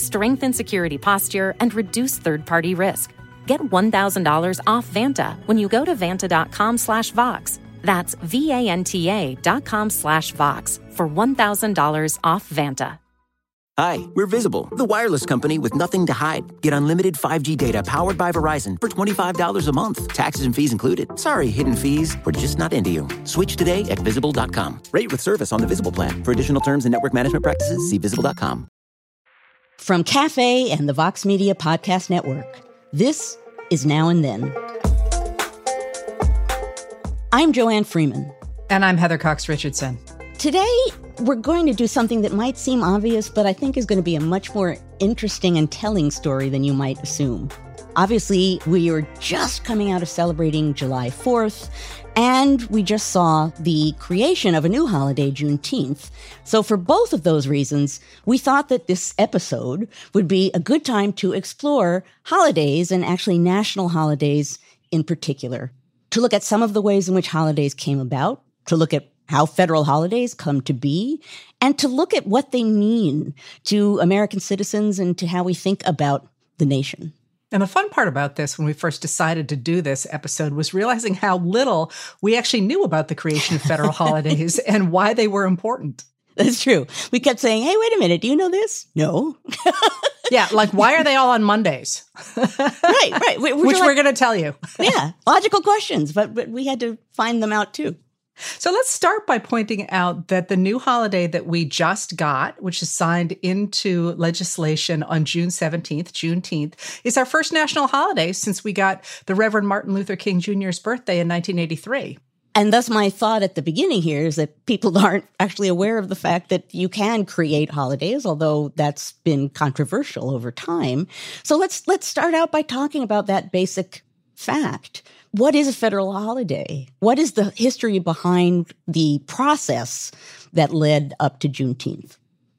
[0.00, 3.12] Strengthen security posture and reduce third-party risk.
[3.46, 7.60] Get $1,000 off Vanta when you go to vanta.com slash Vox.
[7.82, 12.98] That's V-A-N-T-A dot com slash Vox for $1,000 off Vanta.
[13.78, 16.60] Hi, we're Visible, the wireless company with nothing to hide.
[16.60, 21.18] Get unlimited 5G data powered by Verizon for $25 a month, taxes and fees included.
[21.18, 23.08] Sorry, hidden fees, we're just not into you.
[23.24, 24.82] Switch today at visible.com.
[24.92, 26.22] Rate with service on the Visible plan.
[26.24, 28.68] For additional terms and network management practices, see visible.com.
[29.80, 32.60] From Cafe and the Vox Media Podcast Network,
[32.92, 33.38] this
[33.70, 34.54] is Now and Then.
[37.32, 38.30] I'm Joanne Freeman.
[38.68, 39.98] And I'm Heather Cox Richardson.
[40.36, 40.68] Today,
[41.20, 44.02] we're going to do something that might seem obvious, but I think is going to
[44.02, 47.48] be a much more interesting and telling story than you might assume.
[47.96, 51.68] Obviously, we are just coming out of celebrating July 4th,
[52.14, 56.10] and we just saw the creation of a new holiday, Juneteenth.
[56.44, 60.84] So, for both of those reasons, we thought that this episode would be a good
[60.84, 64.60] time to explore holidays and actually national holidays
[64.92, 65.72] in particular,
[66.10, 69.08] to look at some of the ways in which holidays came about, to look at
[69.26, 71.20] how federal holidays come to be,
[71.60, 75.82] and to look at what they mean to American citizens and to how we think
[75.86, 77.12] about the nation.
[77.52, 80.72] And the fun part about this, when we first decided to do this episode, was
[80.72, 85.26] realizing how little we actually knew about the creation of federal holidays and why they
[85.26, 86.04] were important.
[86.36, 86.86] That's true.
[87.10, 88.86] We kept saying, hey, wait a minute, do you know this?
[88.94, 89.36] No.
[90.30, 92.04] yeah, like why are they all on Mondays?
[92.36, 93.36] right, right.
[93.38, 94.54] We're Which like, we're going to tell you.
[94.78, 97.96] yeah, logical questions, but, but we had to find them out too.
[98.58, 102.82] So let's start by pointing out that the new holiday that we just got, which
[102.82, 108.72] is signed into legislation on June 17th, Juneteenth, is our first national holiday since we
[108.72, 112.18] got the Reverend Martin Luther King Jr.'s birthday in 1983.
[112.54, 116.08] And thus, my thought at the beginning here is that people aren't actually aware of
[116.08, 121.06] the fact that you can create holidays, although that's been controversial over time.
[121.42, 124.02] So let's let's start out by talking about that basic
[124.34, 125.02] fact
[125.32, 126.88] what is a federal holiday?
[127.00, 130.10] What is the history behind the process
[130.52, 132.16] that led up to Juneteenth?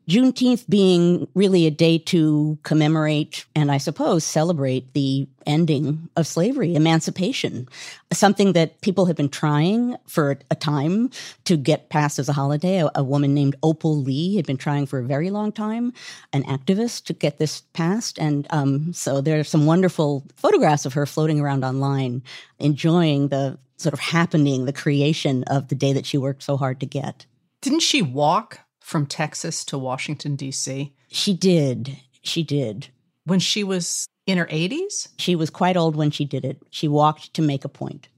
[0.09, 6.75] Juneteenth being really a day to commemorate and I suppose celebrate the ending of slavery,
[6.75, 7.67] emancipation,
[8.11, 11.11] something that people have been trying for a time
[11.45, 12.81] to get passed as a holiday.
[12.81, 15.93] A, a, woman named Opal Lee had been trying for a very long time,
[16.33, 18.19] an activist to get this passed.
[18.19, 22.23] And um, so there are some wonderful photographs of her floating around online,
[22.59, 26.79] enjoying the sort of happening, the creation of the day that she worked so hard
[26.79, 27.25] to get.
[27.61, 28.59] Didn't she walk
[28.91, 30.93] from Texas to Washington, D.C.?
[31.07, 31.97] She did.
[32.21, 32.89] She did.
[33.23, 35.07] When she was in her 80s?
[35.17, 36.61] She was quite old when she did it.
[36.69, 38.09] She walked to make a point.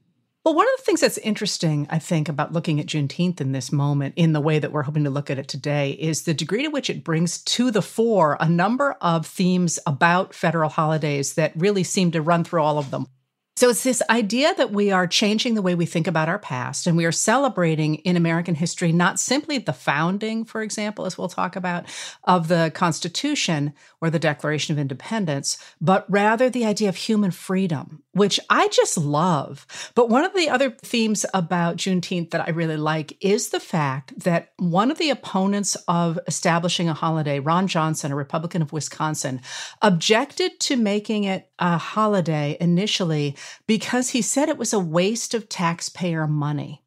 [0.43, 3.71] Well, one of the things that's interesting, I think, about looking at Juneteenth in this
[3.71, 6.63] moment, in the way that we're hoping to look at it today, is the degree
[6.63, 11.53] to which it brings to the fore a number of themes about federal holidays that
[11.55, 13.07] really seem to run through all of them.
[13.55, 16.87] So it's this idea that we are changing the way we think about our past
[16.87, 21.27] and we are celebrating in American history not simply the founding, for example, as we'll
[21.27, 21.85] talk about,
[22.23, 28.02] of the Constitution or the Declaration of Independence, but rather the idea of human freedom,
[28.13, 29.65] which I just love.
[29.95, 34.17] But one of the other themes about Juneteenth that I really like is the fact
[34.19, 39.41] that one of the opponents of establishing a holiday, Ron Johnson, a Republican of Wisconsin,
[39.81, 43.35] objected to making it a holiday initially
[43.67, 46.81] because he said it was a waste of taxpayer money.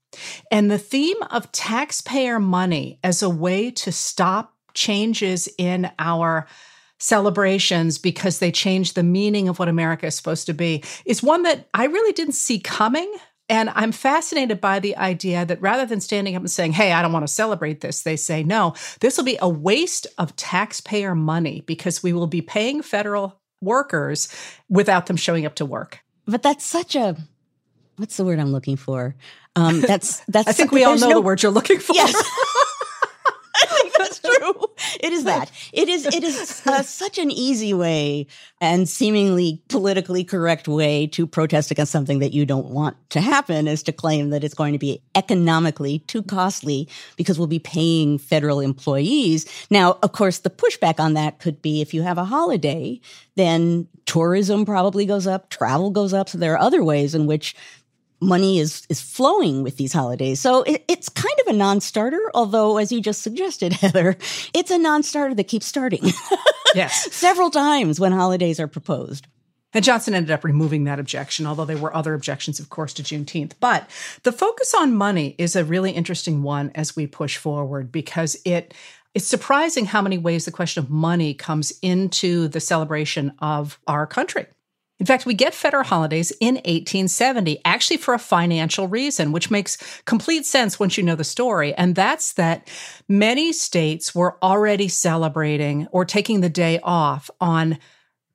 [0.50, 6.46] And the theme of taxpayer money as a way to stop changes in our
[6.98, 11.42] celebrations because they change the meaning of what America is supposed to be is one
[11.42, 13.12] that I really didn't see coming.
[13.48, 17.00] And I'm fascinated by the idea that rather than standing up and saying, Hey, I
[17.02, 21.14] don't want to celebrate this, they say, No, this will be a waste of taxpayer
[21.14, 24.28] money because we will be paying federal workers
[24.68, 26.00] without them showing up to work.
[26.26, 27.16] But that's such a
[27.96, 29.14] what's the word I'm looking for?
[29.54, 30.48] Um, that's that's.
[30.48, 31.94] I think we all know no, the word you're looking for.
[31.94, 32.14] Yes.
[34.46, 35.00] I think that's true.
[35.00, 35.50] it is that.
[35.72, 36.06] It is.
[36.06, 38.26] It is uh, such an easy way
[38.60, 43.68] and seemingly politically correct way to protest against something that you don't want to happen
[43.68, 48.18] is to claim that it's going to be economically too costly because we'll be paying
[48.18, 49.46] federal employees.
[49.70, 53.00] Now, of course, the pushback on that could be if you have a holiday,
[53.36, 56.28] then tourism probably goes up, travel goes up.
[56.28, 57.54] So there are other ways in which
[58.20, 60.40] money is is flowing with these holidays.
[60.40, 64.16] So it, it's kind of a non-starter, although as you just suggested, Heather,
[64.54, 66.02] it's a non-starter that keeps starting.
[66.74, 67.12] yes.
[67.14, 69.26] Several times when holidays are proposed.
[69.72, 73.02] And Johnson ended up removing that objection, although there were other objections, of course, to
[73.02, 73.52] Juneteenth.
[73.60, 73.90] But
[74.22, 78.72] the focus on money is a really interesting one as we push forward because it
[79.12, 84.06] it's surprising how many ways the question of money comes into the celebration of our
[84.06, 84.46] country.
[84.98, 89.76] In fact, we get federal holidays in 1870, actually for a financial reason, which makes
[90.04, 91.74] complete sense once you know the story.
[91.74, 92.68] And that's that
[93.06, 97.78] many states were already celebrating or taking the day off on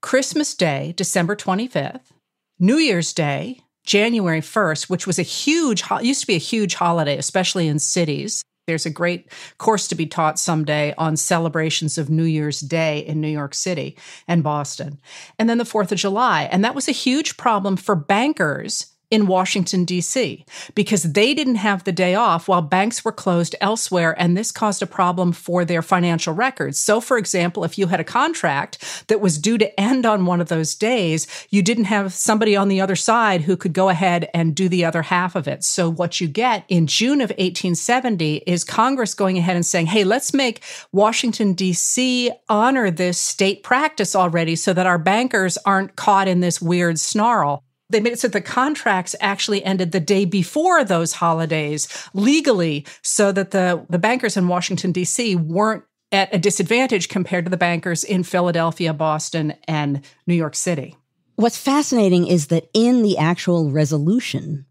[0.01, 2.11] Christmas Day, December 25th,
[2.59, 7.17] New Year's Day, January 1st, which was a huge, used to be a huge holiday,
[7.17, 8.43] especially in cities.
[8.67, 13.19] There's a great course to be taught someday on celebrations of New Year's Day in
[13.19, 13.97] New York City
[14.27, 14.99] and Boston.
[15.39, 16.43] And then the 4th of July.
[16.43, 21.83] And that was a huge problem for bankers in Washington, D.C., because they didn't have
[21.83, 24.15] the day off while banks were closed elsewhere.
[24.17, 26.79] And this caused a problem for their financial records.
[26.79, 30.39] So, for example, if you had a contract that was due to end on one
[30.39, 34.29] of those days, you didn't have somebody on the other side who could go ahead
[34.33, 35.63] and do the other half of it.
[35.63, 40.05] So, what you get in June of 1870 is Congress going ahead and saying, hey,
[40.05, 40.63] let's make
[40.93, 42.31] Washington, D.C.
[42.47, 47.63] honor this state practice already so that our bankers aren't caught in this weird snarl
[47.91, 53.31] they made it so the contracts actually ended the day before those holidays legally so
[53.31, 55.35] that the, the bankers in Washington, D.C.
[55.35, 60.95] weren't at a disadvantage compared to the bankers in Philadelphia, Boston, and New York City.
[61.35, 64.65] What's fascinating is that in the actual resolution,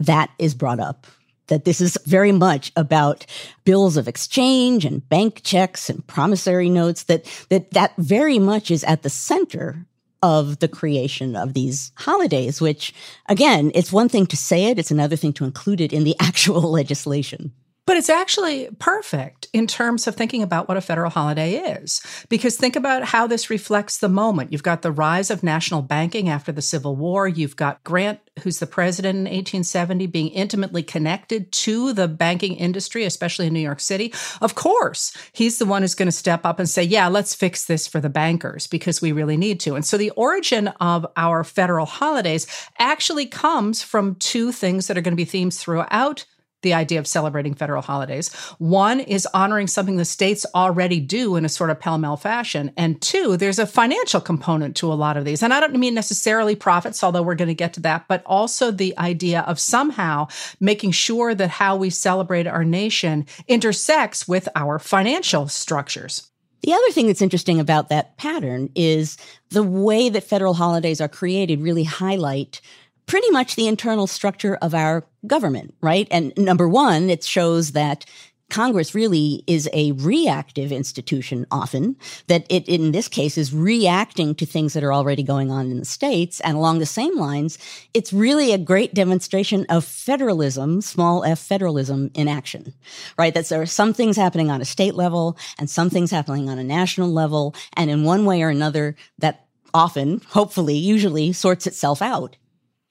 [0.00, 1.06] that is brought up.
[1.48, 3.26] That this is very much about
[3.64, 7.02] bills of exchange and bank checks and promissory notes.
[7.02, 9.86] That that that very much is at the center
[10.24, 12.94] of the creation of these holidays, which
[13.28, 16.16] again, it's one thing to say it, it's another thing to include it in the
[16.20, 17.52] actual legislation.
[17.86, 22.00] But it's actually perfect in terms of thinking about what a federal holiday is.
[22.30, 24.52] Because think about how this reflects the moment.
[24.52, 27.28] You've got the rise of national banking after the Civil War.
[27.28, 33.04] You've got Grant, who's the president in 1870, being intimately connected to the banking industry,
[33.04, 34.14] especially in New York City.
[34.40, 37.66] Of course, he's the one who's going to step up and say, yeah, let's fix
[37.66, 39.74] this for the bankers because we really need to.
[39.74, 42.46] And so the origin of our federal holidays
[42.78, 46.24] actually comes from two things that are going to be themes throughout
[46.64, 48.34] the idea of celebrating federal holidays.
[48.58, 52.72] One is honoring something the states already do in a sort of pell mell fashion.
[52.76, 55.42] And two, there's a financial component to a lot of these.
[55.42, 58.72] And I don't mean necessarily profits, although we're going to get to that, but also
[58.72, 60.26] the idea of somehow
[60.58, 66.30] making sure that how we celebrate our nation intersects with our financial structures.
[66.64, 69.18] The other thing that's interesting about that pattern is
[69.50, 72.62] the way that federal holidays are created really highlight
[73.06, 76.08] pretty much the internal structure of our government, right?
[76.10, 78.04] And number one, it shows that
[78.50, 81.96] Congress really is a reactive institution often,
[82.28, 85.78] that it, in this case, is reacting to things that are already going on in
[85.78, 86.40] the states.
[86.40, 87.58] And along the same lines,
[87.94, 92.74] it's really a great demonstration of federalism, small f federalism in action,
[93.18, 93.34] right?
[93.34, 96.58] That there are some things happening on a state level and some things happening on
[96.58, 97.54] a national level.
[97.76, 102.36] And in one way or another, that often, hopefully, usually sorts itself out.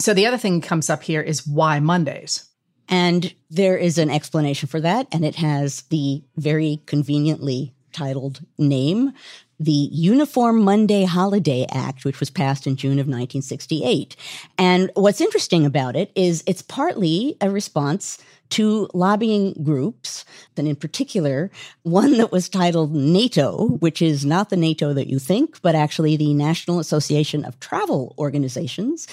[0.03, 2.49] So the other thing comes up here is why Mondays?
[2.89, 9.13] And there is an explanation for that, and it has the very conveniently titled name
[9.61, 14.17] the Uniform Monday Holiday Act, which was passed in June of 1968.
[14.57, 18.17] And what's interesting about it is it's partly a response
[18.53, 20.25] to lobbying groups,
[20.57, 21.49] and in particular,
[21.81, 26.17] one that was titled NATO, which is not the NATO that you think, but actually
[26.17, 29.07] the National Association of Travel Organizations.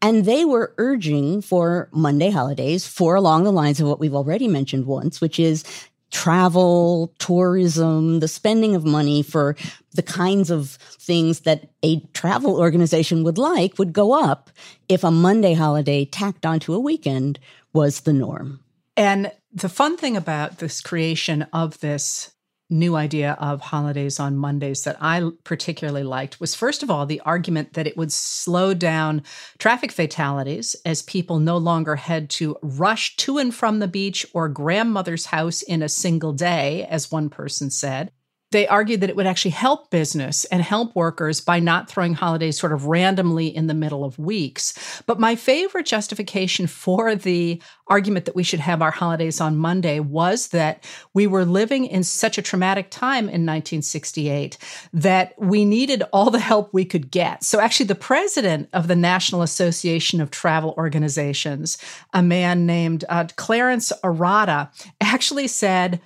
[0.00, 4.48] And they were urging for Monday holidays for along the lines of what we've already
[4.48, 5.62] mentioned once, which is
[6.10, 9.56] travel, tourism, the spending of money for
[9.92, 14.48] the kinds of things that a travel organization would like would go up
[14.88, 17.38] if a Monday holiday tacked onto a weekend
[17.74, 18.60] was the norm.
[18.96, 22.32] And the fun thing about this creation of this
[22.68, 27.20] new idea of holidays on Mondays that I particularly liked was first of all the
[27.20, 29.22] argument that it would slow down
[29.58, 34.48] traffic fatalities as people no longer had to rush to and from the beach or
[34.48, 38.10] grandmother's house in a single day, as one person said.
[38.56, 42.58] They argued that it would actually help business and help workers by not throwing holidays
[42.58, 45.02] sort of randomly in the middle of weeks.
[45.04, 50.00] But my favorite justification for the argument that we should have our holidays on Monday
[50.00, 50.82] was that
[51.12, 54.56] we were living in such a traumatic time in 1968
[54.94, 57.44] that we needed all the help we could get.
[57.44, 61.76] So actually the president of the National Association of Travel Organizations,
[62.14, 64.70] a man named uh, Clarence Arata,
[65.02, 66.00] actually said,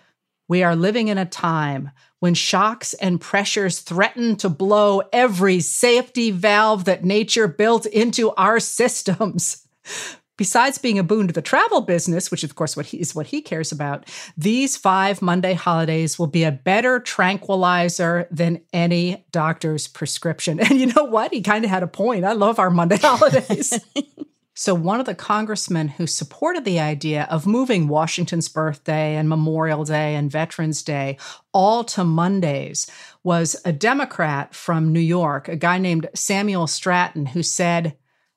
[0.50, 6.32] we are living in a time when shocks and pressures threaten to blow every safety
[6.32, 9.64] valve that nature built into our systems.
[10.36, 13.28] Besides being a boon to the travel business, which of course what he, is what
[13.28, 19.86] he cares about, these five Monday holidays will be a better tranquilizer than any doctor's
[19.86, 20.58] prescription.
[20.68, 21.32] And you know what?
[21.32, 22.24] He kind of had a point.
[22.24, 23.78] I love our Monday holidays.
[24.60, 29.84] So, one of the congressmen who supported the idea of moving Washington's birthday and Memorial
[29.84, 31.16] Day and Veterans Day
[31.54, 32.86] all to Mondays
[33.24, 37.96] was a Democrat from New York, a guy named Samuel Stratton, who said,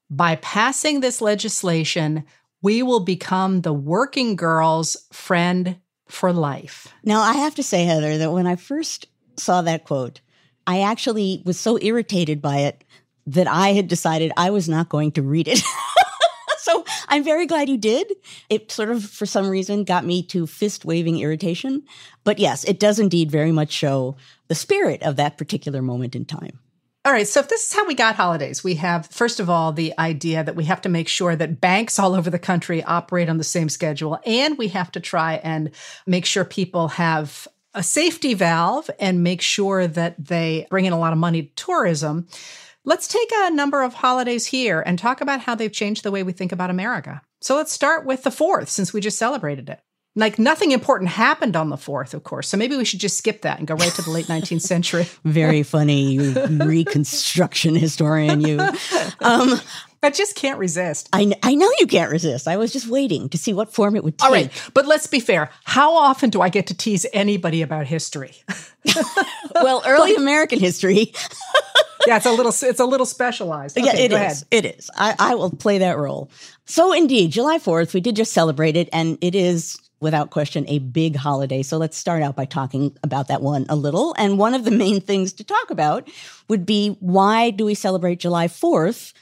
[0.10, 2.24] By passing this legislation,
[2.62, 5.78] we will become the working girl's friend
[6.08, 6.88] for life.
[7.04, 10.22] Now, I have to say, Heather, that when I first saw that quote,
[10.66, 12.86] I actually was so irritated by it
[13.28, 15.62] that I had decided I was not going to read it.
[17.14, 18.12] I'm very glad you did.
[18.50, 21.84] It sort of, for some reason, got me to fist waving irritation.
[22.24, 24.16] But yes, it does indeed very much show
[24.48, 26.58] the spirit of that particular moment in time.
[27.06, 27.28] All right.
[27.28, 30.44] So if this is how we got holidays, we have, first of all, the idea
[30.44, 33.44] that we have to make sure that banks all over the country operate on the
[33.44, 34.18] same schedule.
[34.26, 35.70] And we have to try and
[36.08, 41.00] make sure people have a safety valve and make sure that they bring in a
[41.00, 42.28] lot of money to tourism.
[42.86, 46.22] Let's take a number of holidays here and talk about how they've changed the way
[46.22, 47.22] we think about America.
[47.40, 49.80] So let's start with the 4th, since we just celebrated it.
[50.16, 52.50] Like nothing important happened on the 4th, of course.
[52.50, 55.08] So maybe we should just skip that and go right to the late 19th century.
[55.24, 58.60] Very funny, you reconstruction historian, you.
[59.22, 59.60] Um,
[60.02, 61.08] I just can't resist.
[61.14, 62.46] I, I know you can't resist.
[62.48, 64.26] I was just waiting to see what form it would take.
[64.26, 65.50] All right, but let's be fair.
[65.64, 68.34] How often do I get to tease anybody about history?
[69.56, 71.14] well, early American history.
[72.08, 73.78] Yeah, it's a little it's a little specialized.
[73.78, 74.22] Okay, yeah, it go is.
[74.22, 74.44] Ahead.
[74.52, 74.90] It is.
[74.96, 76.30] I, I will play that role.
[76.66, 80.80] So indeed, July 4th, we did just celebrate it, and it is without question a
[80.80, 81.64] big holiday.
[81.64, 84.14] So let's start out by talking about that one a little.
[84.18, 86.10] And one of the main things to talk about
[86.50, 89.14] would be why do we celebrate July 4th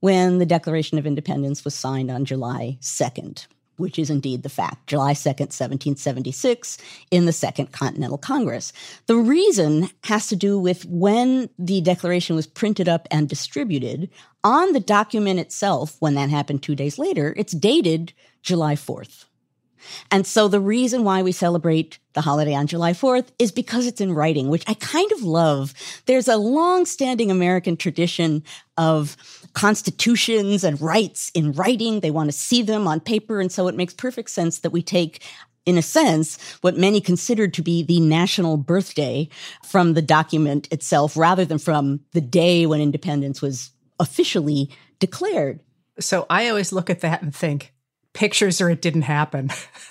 [0.00, 3.46] when the Declaration of Independence was signed on July 2nd?
[3.78, 6.78] Which is indeed the fact, July 2nd, 1776,
[7.10, 8.72] in the Second Continental Congress.
[9.06, 14.10] The reason has to do with when the Declaration was printed up and distributed.
[14.44, 19.24] On the document itself, when that happened two days later, it's dated July 4th.
[20.10, 24.00] And so the reason why we celebrate the holiday on July 4th is because it's
[24.00, 25.74] in writing, which I kind of love.
[26.06, 28.42] There's a long standing American tradition
[28.76, 29.16] of
[29.54, 32.00] constitutions and rights in writing.
[32.00, 33.40] They want to see them on paper.
[33.40, 35.22] And so it makes perfect sense that we take
[35.66, 39.28] in a sense, what many considered to be the national birthday
[39.62, 45.60] from the document itself rather than from the day when independence was officially declared.
[46.00, 47.74] So I always look at that and think,
[48.14, 49.50] pictures or it didn't happen.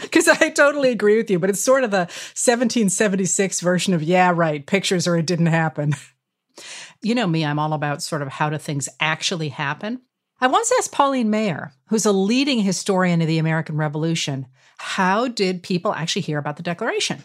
[0.00, 4.32] Because I totally agree with you, but it's sort of the 1776 version of, yeah,
[4.34, 5.94] right, pictures or it didn't happen.
[7.04, 10.00] You know me, I'm all about sort of how do things actually happen.
[10.40, 14.46] I once asked Pauline Maier, who's a leading historian of the American Revolution,
[14.78, 17.22] how did people actually hear about the Declaration?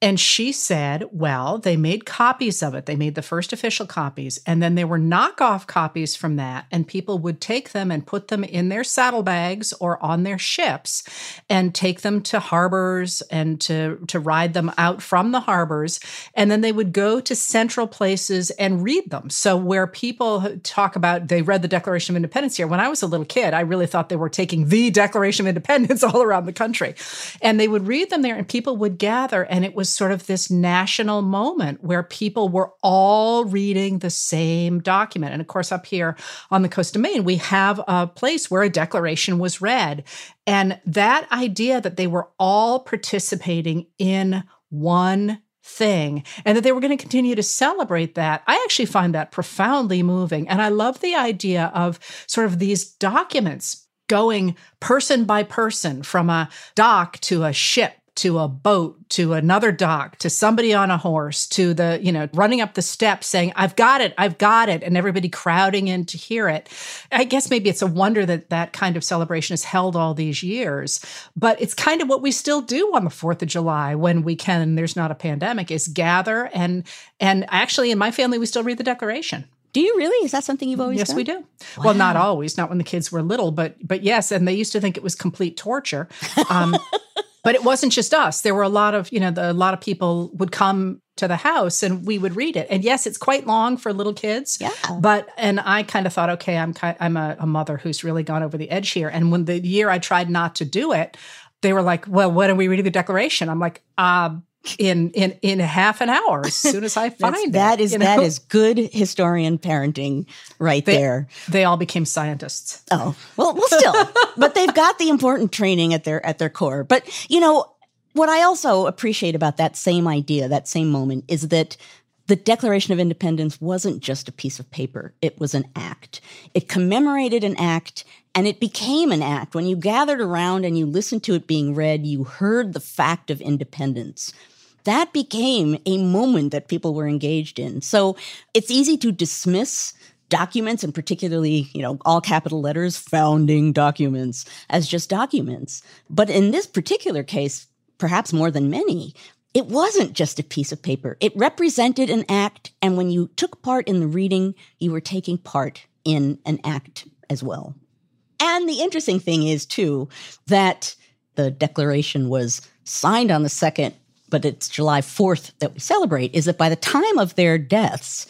[0.00, 2.86] And she said, well, they made copies of it.
[2.86, 6.66] They made the first official copies, and then there were knockoff copies from that.
[6.70, 11.04] And people would take them and put them in their saddlebags or on their ships
[11.48, 16.00] and take them to harbors and to, to ride them out from the harbors.
[16.34, 19.30] And then they would go to central places and read them.
[19.30, 23.02] So, where people talk about they read the Declaration of Independence here, when I was
[23.02, 26.46] a little kid, I really thought they were taking the Declaration of Independence all around
[26.46, 26.94] the country.
[27.40, 30.26] And they would read them there, and people would gather and it was sort of
[30.26, 35.32] this national moment where people were all reading the same document.
[35.32, 36.16] And of course, up here
[36.50, 40.02] on the coast of Maine, we have a place where a declaration was read.
[40.44, 46.80] And that idea that they were all participating in one thing and that they were
[46.80, 48.42] going to continue to celebrate that.
[48.48, 50.48] I actually find that profoundly moving.
[50.48, 56.28] And I love the idea of sort of these documents going person by person from
[56.28, 60.96] a dock to a ship to a boat to another dock to somebody on a
[60.96, 64.68] horse to the you know running up the steps saying i've got it i've got
[64.68, 66.68] it and everybody crowding in to hear it
[67.10, 70.42] i guess maybe it's a wonder that that kind of celebration is held all these
[70.42, 71.04] years
[71.36, 74.36] but it's kind of what we still do on the 4th of july when we
[74.36, 76.86] can and there's not a pandemic is gather and
[77.18, 79.44] and actually in my family we still read the declaration
[79.74, 80.24] do you really?
[80.24, 81.16] Is that something you've always yes, done?
[81.16, 81.44] we do.
[81.78, 81.84] Wow.
[81.84, 84.70] Well, not always, not when the kids were little, but but yes, and they used
[84.70, 86.08] to think it was complete torture.
[86.48, 86.76] Um,
[87.44, 88.40] but it wasn't just us.
[88.40, 91.28] There were a lot of you know the, a lot of people would come to
[91.28, 92.66] the house and we would read it.
[92.70, 94.58] And yes, it's quite long for little kids.
[94.60, 94.72] Yeah.
[94.98, 98.42] But and I kind of thought, okay, I'm I'm a, a mother who's really gone
[98.42, 99.08] over the edge here.
[99.08, 101.16] And when the year I tried not to do it,
[101.62, 104.36] they were like, "Well, when are we reading the Declaration?" I'm like, uh,
[104.78, 107.52] in in in half an hour as soon as I find it.
[107.52, 108.04] That is you know?
[108.04, 110.26] that is good historian parenting
[110.58, 111.28] right they, there.
[111.48, 112.82] They all became scientists.
[112.90, 116.84] Oh well, well, still, but they've got the important training at their at their core.
[116.84, 117.70] But you know
[118.12, 121.76] what I also appreciate about that same idea, that same moment, is that
[122.26, 125.12] the Declaration of Independence wasn't just a piece of paper.
[125.20, 126.20] It was an act.
[126.54, 128.04] It commemorated an act
[128.34, 129.54] and it became an act.
[129.54, 133.30] When you gathered around and you listened to it being read, you heard the fact
[133.30, 134.32] of independence
[134.84, 137.80] that became a moment that people were engaged in.
[137.80, 138.16] So
[138.52, 139.94] it's easy to dismiss
[140.28, 145.82] documents and particularly, you know, all capital letters, founding documents as just documents.
[146.08, 147.66] But in this particular case,
[147.98, 149.14] perhaps more than many,
[149.54, 151.16] it wasn't just a piece of paper.
[151.20, 152.72] It represented an act.
[152.82, 157.06] And when you took part in the reading, you were taking part in an act
[157.30, 157.74] as well.
[158.40, 160.08] And the interesting thing is, too,
[160.48, 160.96] that
[161.36, 163.94] the declaration was signed on the second
[164.34, 168.26] but it's July 4th that we celebrate, is that by the time of their deaths,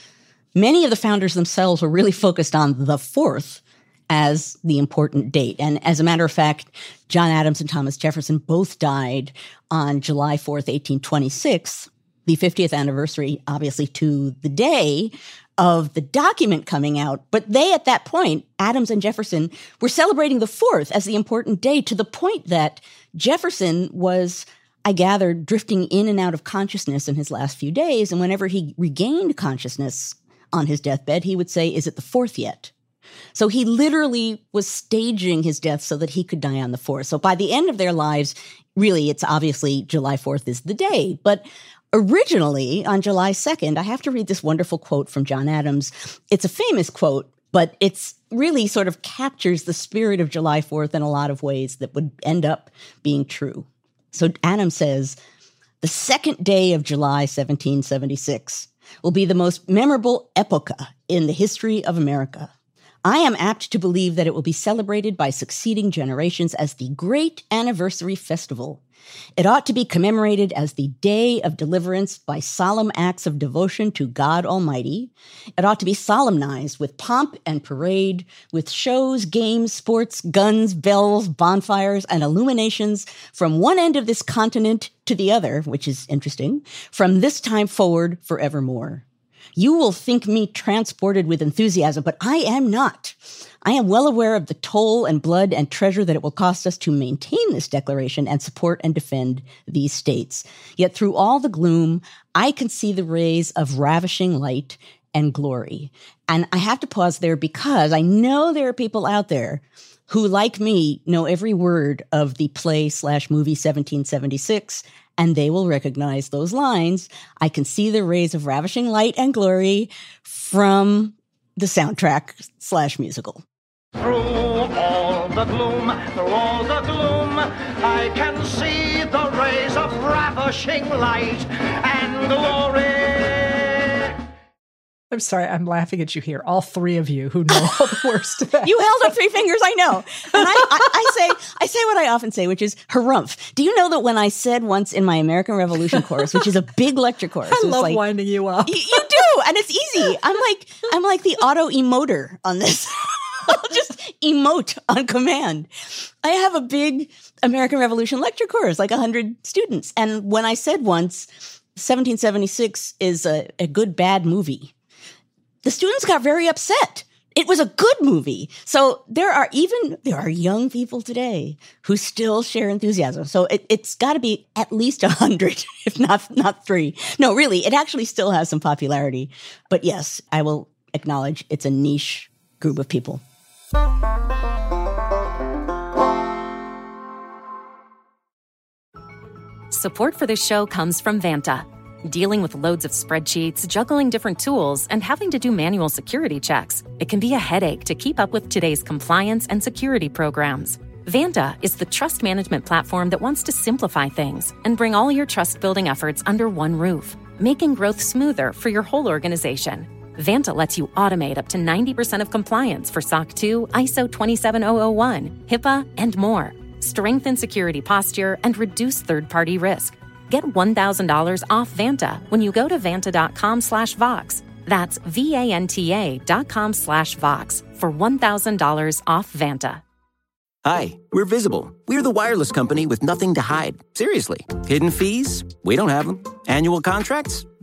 [0.54, 3.62] many of the founders themselves were really focused on the 4th
[4.10, 5.56] as the important date.
[5.58, 6.66] And as a matter of fact,
[7.08, 9.32] John Adams and Thomas Jefferson both died
[9.70, 11.88] on July 4th, 1826,
[12.26, 15.10] the 50th anniversary, obviously, to the day
[15.56, 17.24] of the document coming out.
[17.30, 21.62] But they, at that point, Adams and Jefferson, were celebrating the 4th as the important
[21.62, 22.82] day to the point that
[23.16, 24.44] Jefferson was
[24.84, 28.12] I gathered, drifting in and out of consciousness in his last few days.
[28.12, 30.14] And whenever he regained consciousness
[30.52, 32.70] on his deathbed, he would say, Is it the fourth yet?
[33.32, 37.06] So he literally was staging his death so that he could die on the fourth.
[37.06, 38.34] So by the end of their lives,
[38.76, 41.18] really, it's obviously July 4th is the day.
[41.22, 41.46] But
[41.92, 45.92] originally, on July 2nd, I have to read this wonderful quote from John Adams.
[46.30, 50.94] It's a famous quote, but it's really sort of captures the spirit of July 4th
[50.94, 52.70] in a lot of ways that would end up
[53.02, 53.66] being true.
[54.14, 55.16] So Adam says,
[55.80, 58.68] the second day of July 1776
[59.02, 62.52] will be the most memorable epocha in the history of America.
[63.04, 66.90] I am apt to believe that it will be celebrated by succeeding generations as the
[66.90, 68.83] great anniversary festival
[69.36, 73.90] it ought to be commemorated as the day of deliverance by solemn acts of devotion
[73.92, 75.10] to God Almighty.
[75.58, 81.28] It ought to be solemnized with pomp and parade, with shows, games, sports, guns, bells,
[81.28, 86.62] bonfires, and illuminations from one end of this continent to the other, which is interesting,
[86.90, 89.04] from this time forward forevermore.
[89.54, 93.14] You will think me transported with enthusiasm, but I am not.
[93.66, 96.66] I am well aware of the toll and blood and treasure that it will cost
[96.66, 100.44] us to maintain this declaration and support and defend these states.
[100.76, 102.02] Yet through all the gloom,
[102.34, 104.76] I can see the rays of ravishing light
[105.14, 105.90] and glory.
[106.28, 109.62] And I have to pause there because I know there are people out there
[110.08, 114.82] who, like me, know every word of the play slash movie 1776
[115.16, 117.08] and they will recognize those lines.
[117.40, 119.88] I can see the rays of ravishing light and glory
[120.22, 121.14] from
[121.56, 123.42] the soundtrack slash musical.
[123.94, 130.88] Through all the gloom, through all the gloom, I can see the rays of ravishing
[130.88, 133.14] light and glory.
[135.14, 136.42] I'm sorry, I'm laughing at you here.
[136.44, 138.40] All three of you who know all the worst.
[138.40, 138.66] to that.
[138.66, 139.98] you held up three fingers, I know.
[139.98, 140.04] And
[140.34, 143.54] I, I, I, say, I say what I often say, which is harumph.
[143.54, 146.56] Do you know that when I said once in my American Revolution course, which is
[146.56, 148.68] a big lecture course, I love like, winding you up.
[148.68, 150.18] You, you do, and it's easy.
[150.20, 152.92] I'm like, I'm like the auto emoter on this.
[153.48, 155.68] I'll just emote on command.
[156.22, 157.10] I have a big
[157.42, 159.92] American Revolution lecture course, like 100 students.
[159.96, 161.26] And when I said once,
[161.76, 164.74] 1776 is a, a good bad movie,
[165.62, 167.04] the students got very upset.
[167.34, 168.48] It was a good movie.
[168.64, 173.24] So there are even, there are young people today who still share enthusiasm.
[173.24, 176.96] So it, has got to be at least a hundred, if not, not three.
[177.18, 179.30] No, really, it actually still has some popularity.
[179.68, 182.30] But yes, I will acknowledge it's a niche
[182.60, 183.20] group of people.
[189.84, 191.66] Support for this show comes from Vanta.
[192.08, 196.82] Dealing with loads of spreadsheets, juggling different tools, and having to do manual security checks,
[197.00, 200.78] it can be a headache to keep up with today's compliance and security programs.
[201.04, 205.26] Vanta is the trust management platform that wants to simplify things and bring all your
[205.26, 209.86] trust building efforts under one roof, making growth smoother for your whole organization.
[210.18, 215.88] Vanta lets you automate up to 90% of compliance for SOC 2, ISO 27001, HIPAA,
[215.98, 216.52] and more.
[216.80, 219.96] Strengthen security posture and reduce third party risk.
[220.30, 224.42] Get $1,000 off Vanta when you go to vanta.com slash Vox.
[224.66, 229.82] That's V-A-N-T-A dot com slash Vox for $1,000 off Vanta.
[230.64, 231.70] Hi, we're Visible.
[231.88, 233.76] We're the wireless company with nothing to hide.
[233.92, 234.46] Seriously.
[234.66, 235.44] Hidden fees?
[235.62, 236.22] We don't have them.
[236.48, 237.44] Annual contracts?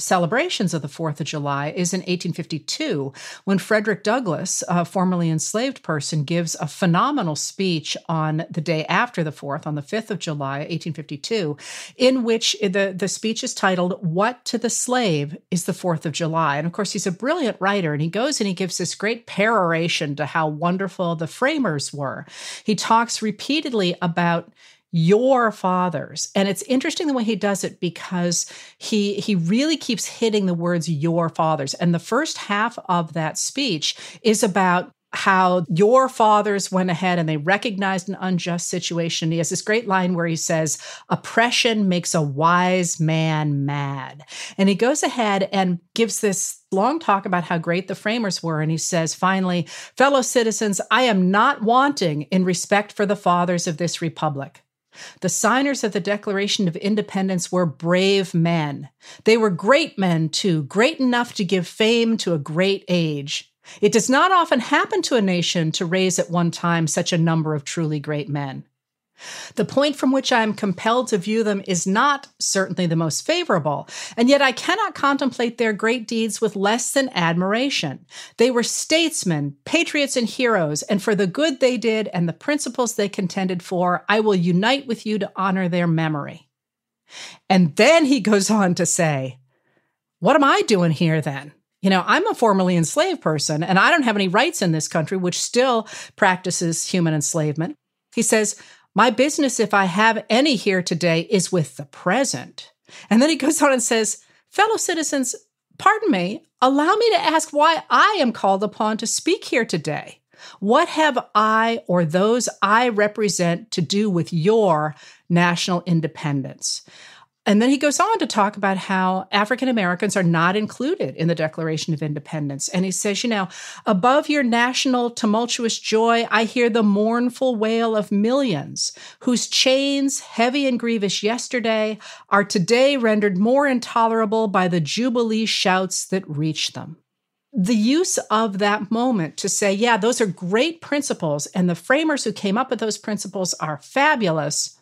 [0.00, 3.12] celebrations of the 4th of July is in 1852
[3.44, 9.22] when Frederick Douglass, a formerly enslaved person, gives a phenomenal speech on the day after
[9.22, 11.56] the 4th, on the 5th of July, 1852,
[11.96, 16.12] in which the, the speech is titled, What to the Slave is the 4th of
[16.12, 16.56] July?
[16.56, 19.26] And of course, he's a brilliant writer and he goes and he gives this great
[19.26, 22.26] peroration to how wonderful the framers were.
[22.64, 24.50] He talks repeatedly about
[24.92, 30.06] your fathers and it's interesting the way he does it because he he really keeps
[30.06, 35.64] hitting the words your fathers and the first half of that speech is about how
[35.68, 39.32] your fathers went ahead and they recognized an unjust situation.
[39.32, 44.22] He has this great line where he says, Oppression makes a wise man mad.
[44.56, 48.60] And he goes ahead and gives this long talk about how great the framers were.
[48.60, 53.66] And he says, finally, fellow citizens, I am not wanting in respect for the fathers
[53.66, 54.62] of this republic.
[55.20, 58.88] The signers of the Declaration of Independence were brave men.
[59.24, 63.52] They were great men, too, great enough to give fame to a great age.
[63.80, 67.18] It does not often happen to a nation to raise at one time such a
[67.18, 68.64] number of truly great men.
[69.54, 73.26] The point from which I am compelled to view them is not certainly the most
[73.26, 78.06] favorable, and yet I cannot contemplate their great deeds with less than admiration.
[78.36, 82.94] They were statesmen, patriots, and heroes, and for the good they did and the principles
[82.94, 86.48] they contended for, I will unite with you to honor their memory.
[87.48, 89.38] And then he goes on to say,
[90.20, 91.52] What am I doing here then?
[91.82, 94.88] You know, I'm a formerly enslaved person and I don't have any rights in this
[94.88, 97.76] country, which still practices human enslavement.
[98.14, 98.60] He says,
[98.94, 102.72] my business, if I have any here today, is with the present.
[103.08, 105.34] And then he goes on and says, Fellow citizens,
[105.78, 110.20] pardon me, allow me to ask why I am called upon to speak here today.
[110.58, 114.94] What have I or those I represent to do with your
[115.28, 116.82] national independence?
[117.46, 121.26] And then he goes on to talk about how African Americans are not included in
[121.26, 122.68] the Declaration of Independence.
[122.68, 123.48] And he says, you know,
[123.86, 130.66] above your national tumultuous joy, I hear the mournful wail of millions whose chains, heavy
[130.66, 131.98] and grievous yesterday,
[132.28, 136.98] are today rendered more intolerable by the jubilee shouts that reach them
[137.52, 142.22] the use of that moment to say, yeah, those are great principles, and the framers
[142.22, 144.78] who came up with those principles are fabulous.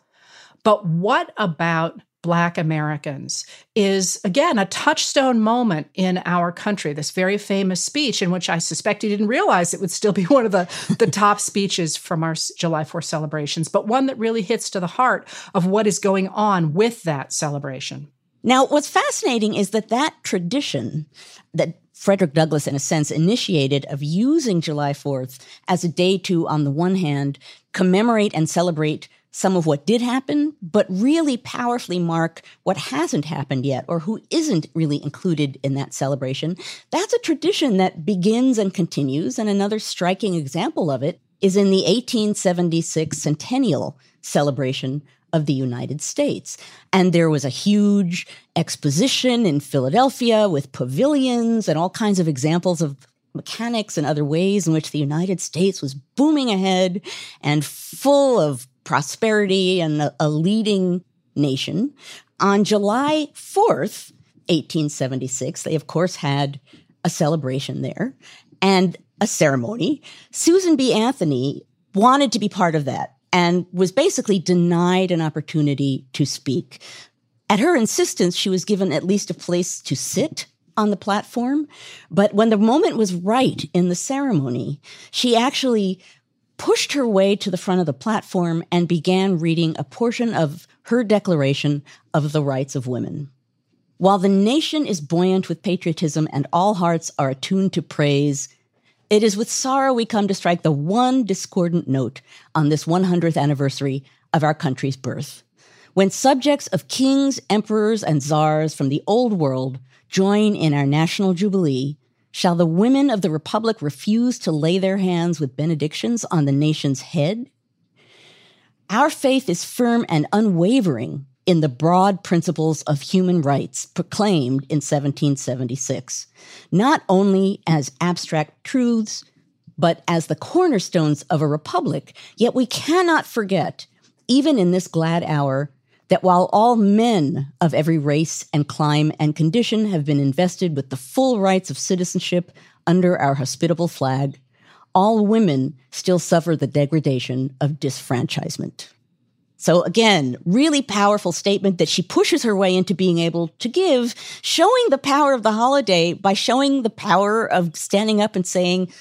[0.64, 6.92] But what about Black Americans is, again, a touchstone moment in our country.
[6.92, 10.24] This very famous speech, in which I suspect he didn't realize it would still be
[10.24, 14.42] one of the, the top speeches from our July 4th celebrations, but one that really
[14.42, 18.09] hits to the heart of what is going on with that celebration.
[18.42, 21.07] Now, what's fascinating is that that tradition
[21.54, 26.46] that Frederick Douglass, in a sense, initiated of using July 4th as a day to,
[26.46, 27.40] on the one hand,
[27.72, 33.67] commemorate and celebrate some of what did happen, but really powerfully mark what hasn't happened
[33.67, 36.57] yet or who isn't really included in that celebration.
[36.91, 39.38] That's a tradition that begins and continues.
[39.38, 46.01] And another striking example of it is in the 1876 centennial celebration of the United
[46.01, 46.57] States.
[46.93, 52.81] And there was a huge exposition in Philadelphia with pavilions and all kinds of examples
[52.81, 52.97] of
[53.35, 57.01] mechanics and other ways in which the United States was booming ahead
[57.41, 61.05] and full of prosperity and a, a leading
[61.37, 61.92] nation.
[62.40, 64.12] On July 4th,
[64.48, 66.59] 1876, they of course had
[67.05, 68.14] a celebration there
[68.62, 70.01] and a ceremony.
[70.31, 70.94] Susan B.
[70.94, 76.81] Anthony wanted to be part of that and was basically denied an opportunity to speak.
[77.51, 80.46] At her insistence, she was given at least a place to sit
[80.79, 81.68] on the platform.
[82.11, 86.01] But when the moment was right in the ceremony, she actually
[86.59, 90.68] pushed her way to the front of the platform and began reading a portion of
[90.83, 93.31] her Declaration of the Rights of Women.
[93.97, 98.49] While the nation is buoyant with patriotism and all hearts are attuned to praise,
[99.11, 102.21] it is with sorrow we come to strike the one discordant note
[102.55, 105.42] on this 100th anniversary of our country's birth.
[105.94, 111.35] When subjects of kings, emperors, and czars from the old world join in our national
[111.35, 111.97] jubilee,
[112.31, 116.53] shall the women of the republic refuse to lay their hands with benedictions on the
[116.53, 117.51] nation's head?
[118.91, 124.77] Our faith is firm and unwavering in the broad principles of human rights proclaimed in
[124.77, 126.27] 1776,
[126.71, 129.25] not only as abstract truths,
[129.79, 132.14] but as the cornerstones of a republic.
[132.37, 133.87] Yet we cannot forget,
[134.27, 135.71] even in this glad hour,
[136.09, 140.90] that while all men of every race and clime and condition have been invested with
[140.90, 142.53] the full rights of citizenship
[142.87, 144.38] under our hospitable flag,
[144.94, 148.88] all women still suffer the degradation of disfranchisement.
[149.61, 154.14] So again, really powerful statement that she pushes her way into being able to give,
[154.40, 158.92] showing the power of the holiday by showing the power of standing up and saying,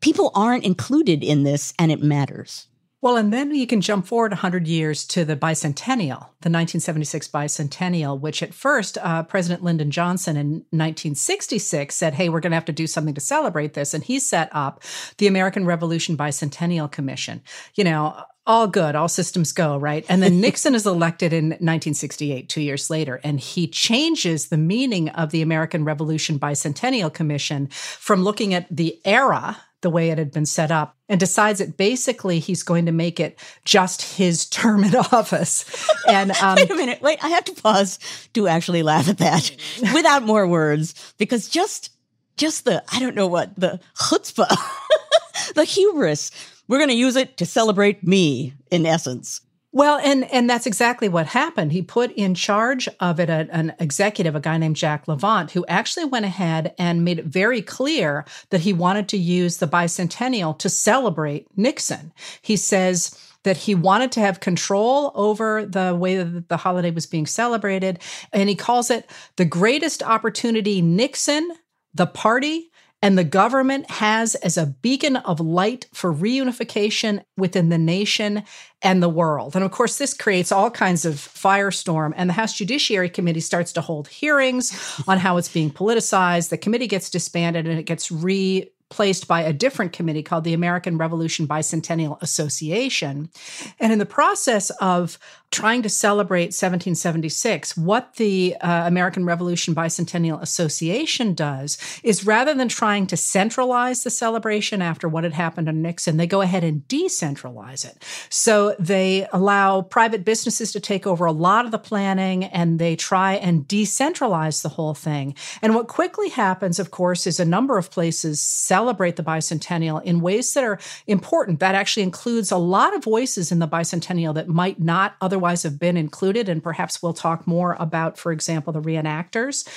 [0.00, 2.68] people aren't included in this and it matters.
[3.04, 8.18] Well, and then you can jump forward 100 years to the bicentennial, the 1976 bicentennial,
[8.18, 12.64] which at first uh, President Lyndon Johnson in 1966 said, hey, we're going to have
[12.64, 13.92] to do something to celebrate this.
[13.92, 14.82] And he set up
[15.18, 17.42] the American Revolution Bicentennial Commission.
[17.74, 20.06] You know, all good, all systems go, right?
[20.08, 25.10] And then Nixon is elected in 1968, two years later, and he changes the meaning
[25.10, 30.32] of the American Revolution Bicentennial Commission from looking at the era, the way it had
[30.32, 34.82] been set up, and decides that basically he's going to make it just his term
[34.82, 35.64] in office.
[36.08, 38.00] And um, wait a minute, wait, I have to pause
[38.32, 39.52] to actually laugh at that
[39.94, 41.90] without more words, because just
[42.36, 44.56] just the I don't know what the chutzpah,
[45.54, 46.32] the hubris
[46.68, 49.40] we're going to use it to celebrate me, in essence.
[49.74, 51.72] Well, and and that's exactly what happened.
[51.72, 55.66] He put in charge of it a, an executive, a guy named Jack Levant, who
[55.66, 60.56] actually went ahead and made it very clear that he wanted to use the bicentennial
[60.60, 62.12] to celebrate Nixon.
[62.40, 67.06] He says that he wanted to have control over the way that the holiday was
[67.06, 67.98] being celebrated,
[68.32, 71.50] and he calls it the greatest opportunity Nixon,
[71.92, 72.70] the party,
[73.04, 78.44] and the government has as a beacon of light for reunification within the nation
[78.80, 79.54] and the world.
[79.54, 82.14] And of course, this creates all kinds of firestorm.
[82.16, 86.48] And the House Judiciary Committee starts to hold hearings on how it's being politicized.
[86.48, 90.54] The committee gets disbanded and it gets re placed by a different committee called the
[90.54, 93.28] American Revolution Bicentennial Association.
[93.80, 95.18] And in the process of
[95.54, 102.68] trying to celebrate 1776, what the uh, American Revolution Bicentennial Association does is rather than
[102.68, 106.86] trying to centralize the celebration after what had happened under Nixon, they go ahead and
[106.88, 108.02] decentralize it.
[108.30, 112.96] So they allow private businesses to take over a lot of the planning and they
[112.96, 115.36] try and decentralize the whole thing.
[115.62, 120.20] And what quickly happens, of course, is a number of places celebrate the bicentennial in
[120.20, 121.60] ways that are important.
[121.60, 125.62] That actually includes a lot of voices in the bicentennial that might not otherwise otherwise
[125.62, 126.48] have been included.
[126.48, 129.68] And perhaps we'll talk more about, for example, the reenactors.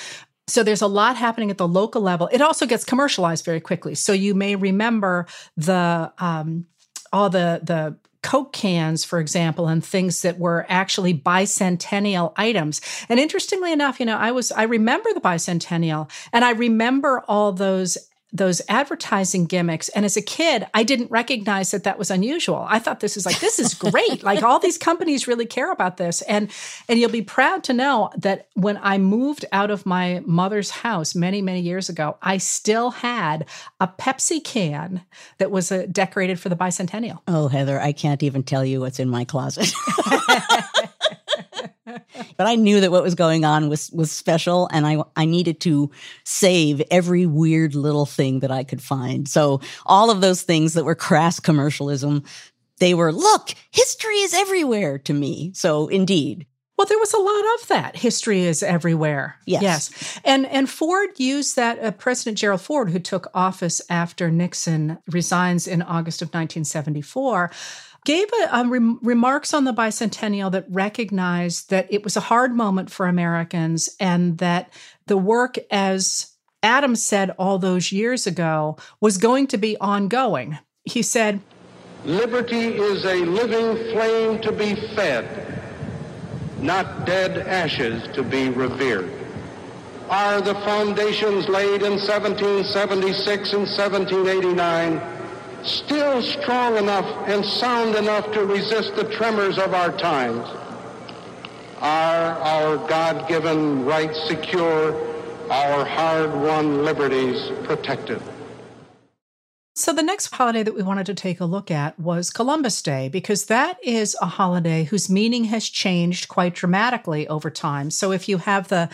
[0.46, 2.28] So there's a lot happening at the local level.
[2.32, 3.94] It also gets commercialized very quickly.
[3.94, 5.26] So you may remember
[5.56, 6.66] the um,
[7.12, 12.80] all the the Coke cans, for example, and things that were actually bicentennial items.
[13.08, 17.52] And interestingly enough, you know, I was I remember the bicentennial, and I remember all
[17.52, 17.98] those
[18.32, 19.88] those advertising gimmicks.
[19.90, 22.66] And as a kid, I didn't recognize that that was unusual.
[22.68, 24.22] I thought this is like, this is great.
[24.22, 26.20] like all these companies really care about this.
[26.22, 26.50] And,
[26.88, 31.14] and you'll be proud to know that when I moved out of my mother's house
[31.14, 33.46] many, many years ago, I still had
[33.80, 35.02] a Pepsi can
[35.38, 37.20] that was uh, decorated for the bicentennial.
[37.26, 39.72] Oh, Heather, I can't even tell you what's in my closet.
[42.36, 45.60] but I knew that what was going on was was special, and I I needed
[45.60, 45.90] to
[46.24, 49.28] save every weird little thing that I could find.
[49.28, 52.24] So all of those things that were crass commercialism,
[52.78, 55.52] they were look, history is everywhere to me.
[55.54, 56.46] So indeed.
[56.78, 57.96] Well, there was a lot of that.
[57.96, 59.34] History is everywhere.
[59.46, 59.62] Yes.
[59.62, 60.20] Yes.
[60.24, 65.66] And and Ford used that uh, President Gerald Ford who took office after Nixon resigns
[65.66, 67.50] in August of 1974
[68.04, 72.54] gave a, a rem- remarks on the bicentennial that recognized that it was a hard
[72.54, 74.72] moment for Americans and that
[75.06, 76.32] the work, as
[76.62, 80.58] Adam said all those years ago, was going to be ongoing.
[80.84, 81.40] He said,
[82.04, 85.60] Liberty is a living flame to be fed,
[86.60, 89.10] not dead ashes to be revered.
[90.08, 95.17] are the foundations laid in 1776 and 1789
[95.70, 100.48] still strong enough and sound enough to resist the tremors of our times?
[101.80, 104.94] Are our God-given rights secure,
[105.50, 108.20] our hard-won liberties protected?
[109.76, 113.08] So, the next holiday that we wanted to take a look at was Columbus Day,
[113.08, 117.92] because that is a holiday whose meaning has changed quite dramatically over time.
[117.92, 118.88] So, if you have the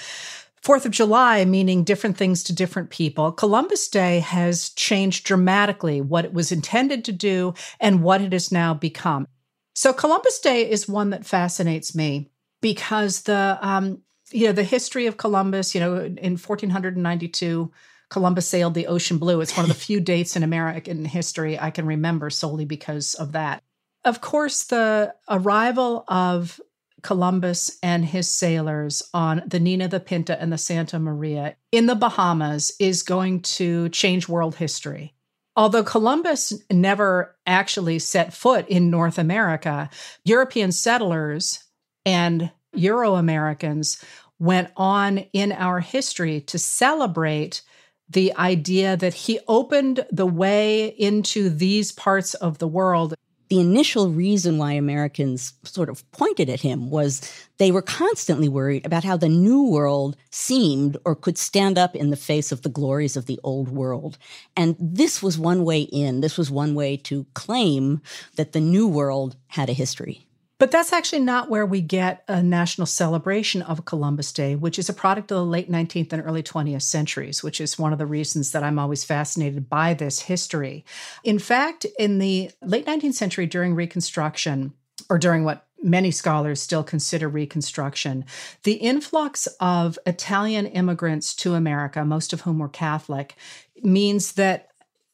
[0.64, 3.30] Fourth of July meaning different things to different people.
[3.32, 8.50] Columbus Day has changed dramatically what it was intended to do and what it has
[8.50, 9.28] now become.
[9.74, 12.30] So Columbus Day is one that fascinates me
[12.62, 14.00] because the um,
[14.30, 15.74] you know the history of Columbus.
[15.74, 17.70] You know, in 1492.
[18.10, 19.40] Columbus sailed the ocean blue.
[19.40, 23.32] It's one of the few dates in American history I can remember solely because of
[23.32, 23.62] that.
[24.04, 26.60] Of course, the arrival of
[27.04, 31.94] Columbus and his sailors on the Nina, the Pinta, and the Santa Maria in the
[31.94, 35.14] Bahamas is going to change world history.
[35.54, 39.88] Although Columbus never actually set foot in North America,
[40.24, 41.62] European settlers
[42.04, 44.02] and Euro Americans
[44.40, 47.62] went on in our history to celebrate
[48.08, 53.14] the idea that he opened the way into these parts of the world
[53.54, 57.20] the initial reason why Americans sort of pointed at him was
[57.58, 62.10] they were constantly worried about how the new world seemed or could stand up in
[62.10, 64.18] the face of the glories of the old world.
[64.56, 66.20] And this was one way in.
[66.20, 68.02] This was one way to claim
[68.34, 70.26] that the new world had a history.
[70.58, 74.88] But that's actually not where we get a national celebration of Columbus Day, which is
[74.88, 78.06] a product of the late 19th and early 20th centuries, which is one of the
[78.06, 80.84] reasons that I'm always fascinated by this history.
[81.24, 84.72] In fact, in the late 19th century, during Reconstruction,
[85.10, 88.24] or during what many scholars still consider Reconstruction,
[88.62, 93.34] the influx of Italian immigrants to America, most of whom were Catholic,
[93.82, 94.68] means that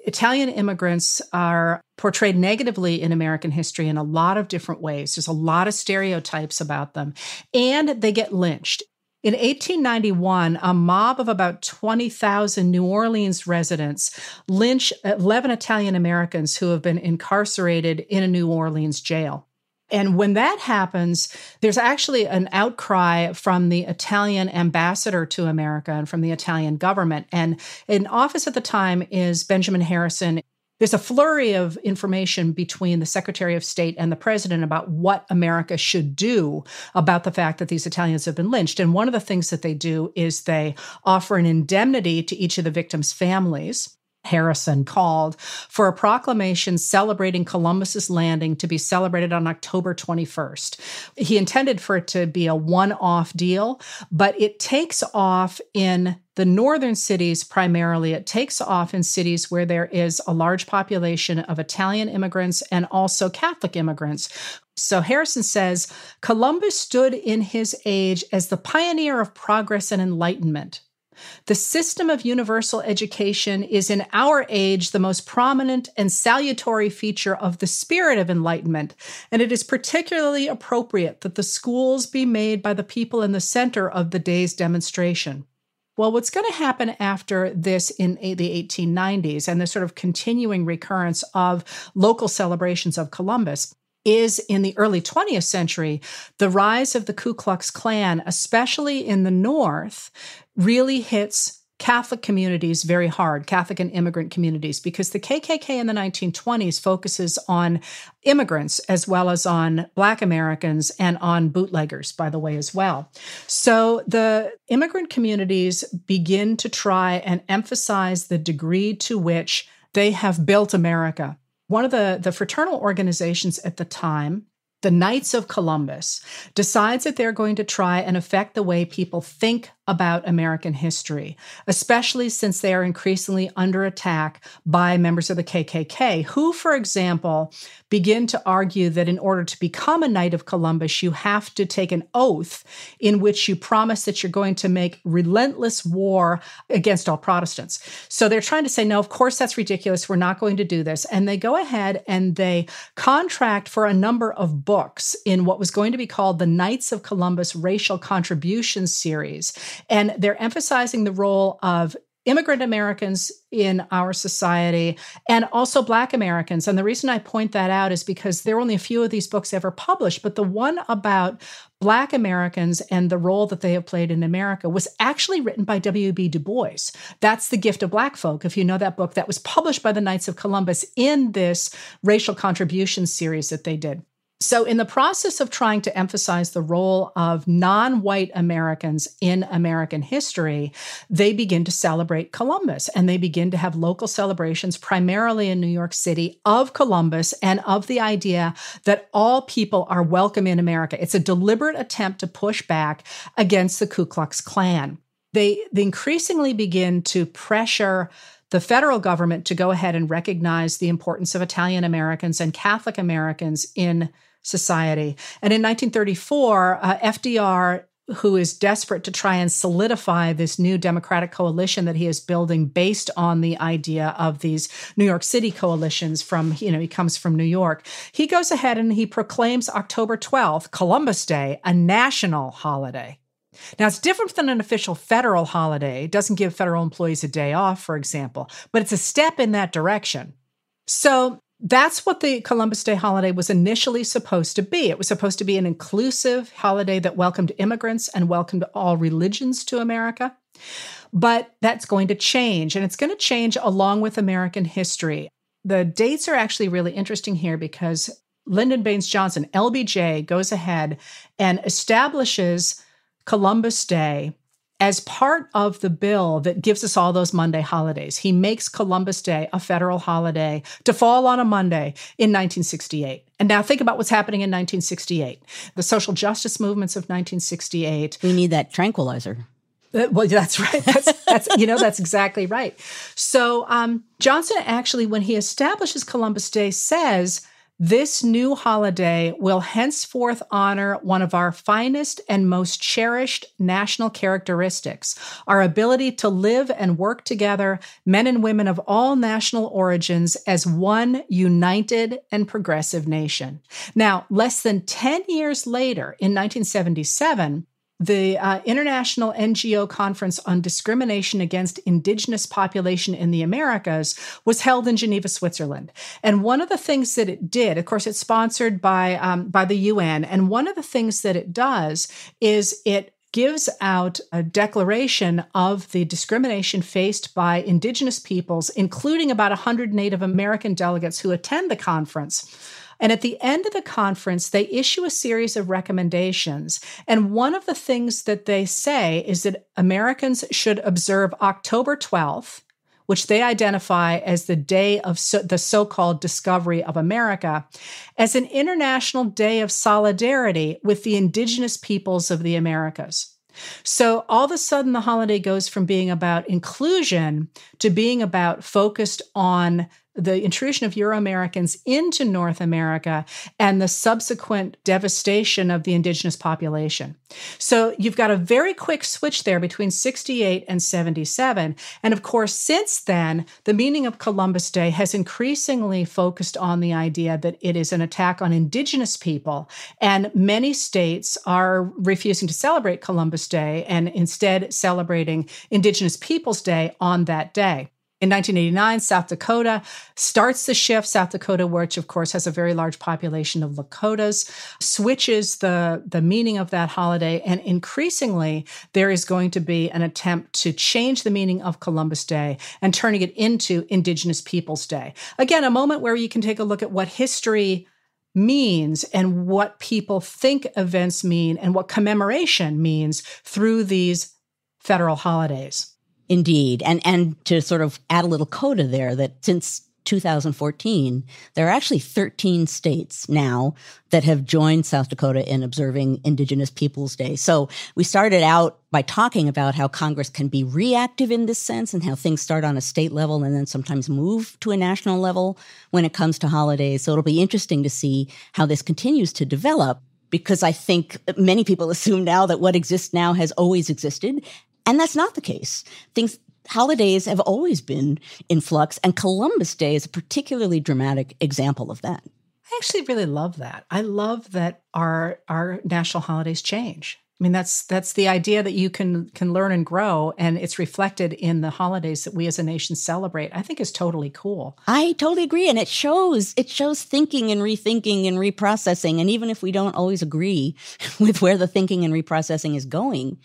[0.07, 5.15] Italian immigrants are portrayed negatively in American history in a lot of different ways.
[5.15, 7.15] There's a lot of stereotypes about them,
[7.53, 8.83] and they get lynched.
[9.23, 16.71] In 1891, a mob of about 20,000 New Orleans residents lynch 11 Italian Americans who
[16.71, 19.47] have been incarcerated in a New Orleans jail.
[19.93, 26.09] And when that happens, there's actually an outcry from the Italian ambassador to America and
[26.09, 27.27] from the Italian government.
[27.33, 30.43] And in office at the time is Benjamin Harrison.
[30.79, 35.27] There's a flurry of information between the Secretary of State and the President about what
[35.29, 38.81] America should do about the fact that these Italians have been lynched.
[38.81, 40.75] And one of the things that they do is they
[41.05, 43.95] offer an indemnity to each of the victims' families.
[44.25, 50.79] Harrison called for a proclamation celebrating Columbus's landing to be celebrated on October 21st.
[51.17, 53.81] He intended for it to be a one-off deal,
[54.11, 58.13] but it takes off in the northern cities primarily.
[58.13, 62.87] It takes off in cities where there is a large population of Italian immigrants and
[62.91, 69.35] also Catholic immigrants so Harrison says Columbus stood in his age as the pioneer of
[69.35, 70.81] progress and enlightenment.
[71.47, 77.35] The system of universal education is in our age the most prominent and salutary feature
[77.35, 78.95] of the spirit of enlightenment,
[79.31, 83.41] and it is particularly appropriate that the schools be made by the people in the
[83.41, 85.47] center of the day's demonstration.
[85.97, 90.65] Well, what's going to happen after this in the 1890s and the sort of continuing
[90.65, 91.63] recurrence of
[91.95, 96.01] local celebrations of Columbus is in the early 20th century,
[96.39, 100.11] the rise of the Ku Klux Klan, especially in the North,
[100.57, 105.95] really hits Catholic communities very hard, Catholic and immigrant communities, because the KKK in the
[105.95, 107.81] 1920s focuses on
[108.23, 113.11] immigrants as well as on Black Americans and on bootleggers, by the way, as well.
[113.47, 120.45] So the immigrant communities begin to try and emphasize the degree to which they have
[120.45, 121.39] built America.
[121.71, 124.47] One of the, the fraternal organizations at the time
[124.83, 129.21] the Knights of Columbus decides that they're going to try and affect the way people
[129.21, 135.43] think about American history, especially since they are increasingly under attack by members of the
[135.43, 137.53] KKK, who, for example,
[137.91, 141.67] begin to argue that in order to become a Knight of Columbus, you have to
[141.67, 142.65] take an oath
[143.01, 147.81] in which you promise that you're going to make relentless war against all Protestants.
[148.09, 150.09] So they're trying to say, no, of course that's ridiculous.
[150.09, 151.05] We're not going to do this.
[151.07, 155.73] And they go ahead and they contract for a number of books in what was
[155.73, 159.53] going to be called the Knights of Columbus Racial Contributions series.
[159.89, 164.97] And they're emphasizing the role of immigrant Americans in our society
[165.29, 166.69] and also Black Americans.
[166.69, 169.11] And the reason I point that out is because there are only a few of
[169.11, 171.43] these books ever published, but the one about
[171.81, 175.81] Black Americans and the role that they have played in America was actually written by
[175.81, 176.29] W.B.
[176.29, 176.93] Du Bois.
[177.19, 179.91] That's The Gift of Black Folk, if you know that book, that was published by
[179.91, 184.05] the Knights of Columbus in this racial contribution series that they did.
[184.43, 189.43] So, in the process of trying to emphasize the role of non white Americans in
[189.43, 190.73] American history,
[191.11, 195.67] they begin to celebrate Columbus and they begin to have local celebrations, primarily in New
[195.67, 201.01] York City, of Columbus and of the idea that all people are welcome in America.
[201.01, 203.05] It's a deliberate attempt to push back
[203.37, 204.97] against the Ku Klux Klan.
[205.35, 208.09] They, they increasingly begin to pressure
[208.51, 212.99] the federal government to go ahead and recognize the importance of Italian Americans and Catholic
[212.99, 214.11] Americans in
[214.43, 215.17] society.
[215.43, 217.85] And in 1934, uh, FDR
[218.17, 222.67] who is desperate to try and solidify this new democratic coalition that he is building
[222.67, 227.17] based on the idea of these New York City coalitions from, you know, he comes
[227.17, 227.87] from New York.
[228.11, 233.20] He goes ahead and he proclaims October 12th, Columbus Day, a national holiday.
[233.79, 236.05] Now, it's different than an official federal holiday.
[236.05, 239.53] It doesn't give federal employees a day off, for example, but it's a step in
[239.53, 240.35] that direction.
[240.87, 244.89] So that's what the Columbus Day holiday was initially supposed to be.
[244.89, 249.65] It was supposed to be an inclusive holiday that welcomed immigrants and welcomed all religions
[249.67, 250.37] to America.
[251.13, 255.29] But that's going to change, and it's going to change along with American history.
[255.65, 258.09] The dates are actually really interesting here because
[258.47, 260.99] Lyndon Baines Johnson, LBJ, goes ahead
[261.39, 262.83] and establishes
[263.31, 264.35] Columbus Day
[264.81, 268.17] as part of the bill that gives us all those Monday holidays.
[268.17, 273.29] He makes Columbus Day a federal holiday to fall on a Monday in 1968.
[273.39, 275.45] And now think about what's happening in 1968.
[275.77, 278.19] The social justice movements of 1968.
[278.21, 279.47] We need that tranquilizer.
[279.95, 280.85] Uh, well, that's right.
[280.85, 282.77] That's, that's you know that's exactly right.
[283.15, 287.47] So um, Johnson actually, when he establishes Columbus Day, says
[287.83, 295.19] this new holiday will henceforth honor one of our finest and most cherished national characteristics
[295.47, 300.67] our ability to live and work together, men and women of all national origins, as
[300.67, 303.61] one united and progressive nation.
[303.95, 307.67] Now, less than 10 years later, in 1977,
[308.01, 314.89] the uh, International NGO Conference on Discrimination Against Indigenous Population in the Americas was held
[314.89, 315.93] in Geneva, Switzerland.
[316.23, 319.67] And one of the things that it did, of course, it's sponsored by um, by
[319.67, 322.09] the UN, and one of the things that it does
[322.41, 329.53] is it gives out a declaration of the discrimination faced by Indigenous peoples, including about
[329.53, 332.57] 100 Native American delegates who attend the conference.
[333.01, 336.81] And at the end of the conference, they issue a series of recommendations.
[337.09, 342.61] And one of the things that they say is that Americans should observe October 12th,
[343.07, 347.67] which they identify as the day of so, the so called discovery of America,
[348.19, 353.35] as an international day of solidarity with the indigenous peoples of the Americas.
[353.83, 357.49] So all of a sudden, the holiday goes from being about inclusion
[357.81, 363.25] to being about focused on the intrusion of Euro Americans into North America
[363.59, 367.17] and the subsequent devastation of the indigenous population.
[367.59, 371.77] So you've got a very quick switch there between 68 and 77.
[372.03, 376.93] And of course, since then, the meaning of Columbus Day has increasingly focused on the
[376.93, 379.71] idea that it is an attack on indigenous people.
[380.01, 386.97] And many states are refusing to celebrate Columbus Day and instead celebrating Indigenous Peoples Day
[387.01, 387.91] on that day.
[388.21, 389.81] In 1989, South Dakota
[390.15, 391.09] starts the shift.
[391.09, 396.21] South Dakota, which of course has a very large population of Lakotas, switches the, the
[396.21, 397.41] meaning of that holiday.
[397.41, 402.27] And increasingly, there is going to be an attempt to change the meaning of Columbus
[402.27, 405.15] Day and turning it into Indigenous Peoples Day.
[405.39, 407.87] Again, a moment where you can take a look at what history
[408.35, 414.35] means and what people think events mean and what commemoration means through these
[414.79, 415.95] federal holidays.
[416.31, 416.83] Indeed.
[416.85, 421.25] And and to sort of add a little coda there that since 2014,
[421.55, 423.75] there are actually 13 states now
[424.11, 427.35] that have joined South Dakota in observing Indigenous Peoples Day.
[427.35, 431.93] So we started out by talking about how Congress can be reactive in this sense
[431.93, 435.19] and how things start on a state level and then sometimes move to a national
[435.19, 435.59] level
[435.91, 437.03] when it comes to holidays.
[437.03, 440.01] So it'll be interesting to see how this continues to develop
[440.31, 444.45] because I think many people assume now that what exists now has always existed.
[444.91, 445.85] And that's not the case.
[446.17, 448.19] Things, holidays have always been
[448.49, 452.25] in flux, and Columbus Day is a particularly dramatic example of that.
[452.65, 453.85] I actually really love that.
[453.89, 457.21] I love that our our national holidays change.
[457.41, 460.79] I mean, that's that's the idea that you can can learn and grow, and it's
[460.79, 463.51] reflected in the holidays that we as a nation celebrate.
[463.55, 464.77] I think is totally cool.
[464.89, 469.21] I totally agree, and it shows it shows thinking and rethinking and reprocessing.
[469.21, 470.75] And even if we don't always agree
[471.21, 473.39] with where the thinking and reprocessing is going,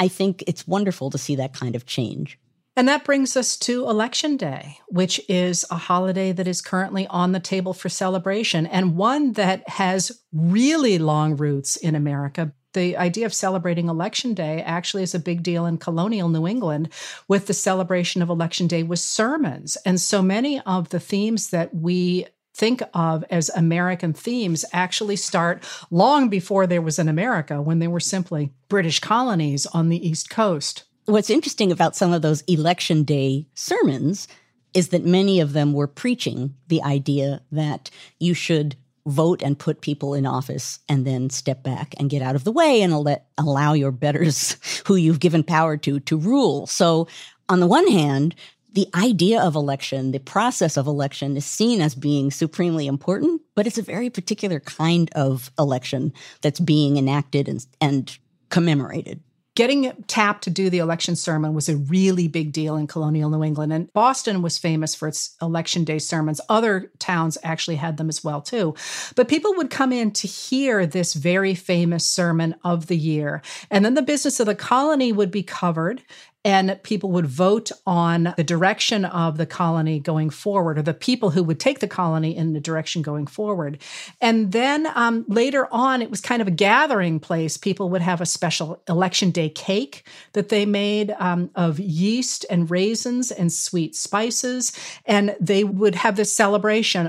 [0.00, 2.38] I think it's wonderful to see that kind of change.
[2.74, 7.32] And that brings us to Election Day, which is a holiday that is currently on
[7.32, 13.26] the table for celebration and one that has really long roots in America the idea
[13.26, 16.88] of celebrating election day actually is a big deal in colonial New England
[17.26, 19.76] with the celebration of election day with sermons.
[19.84, 22.26] And so many of the themes that we
[22.60, 27.88] think of as American themes actually start long before there was an America, when they
[27.88, 30.84] were simply British colonies on the East Coast.
[31.06, 34.28] What's interesting about some of those election day sermons
[34.74, 39.80] is that many of them were preaching the idea that you should vote and put
[39.80, 43.26] people in office and then step back and get out of the way and let
[43.38, 46.66] allow your betters who you've given power to to rule.
[46.66, 47.08] So
[47.48, 48.34] on the one hand,
[48.72, 53.66] the idea of election, the process of election is seen as being supremely important, but
[53.66, 58.18] it's a very particular kind of election that's being enacted and, and
[58.48, 59.22] commemorated
[59.60, 63.44] getting tapped to do the election sermon was a really big deal in colonial New
[63.44, 63.72] England.
[63.74, 66.40] And Boston was famous for its election day sermons.
[66.48, 68.74] Other towns actually had them as well, too.
[69.16, 73.42] But people would come in to hear this very famous sermon of the year.
[73.70, 76.02] And then the business of the colony would be covered
[76.44, 81.30] and people would vote on the direction of the colony going forward, or the people
[81.30, 83.80] who would take the colony in the direction going forward.
[84.20, 87.56] And then um, later on, it was kind of a gathering place.
[87.56, 92.70] People would have a special election day cake that they made um, of yeast and
[92.70, 94.72] raisins and sweet spices,
[95.04, 97.08] and they would have this celebration.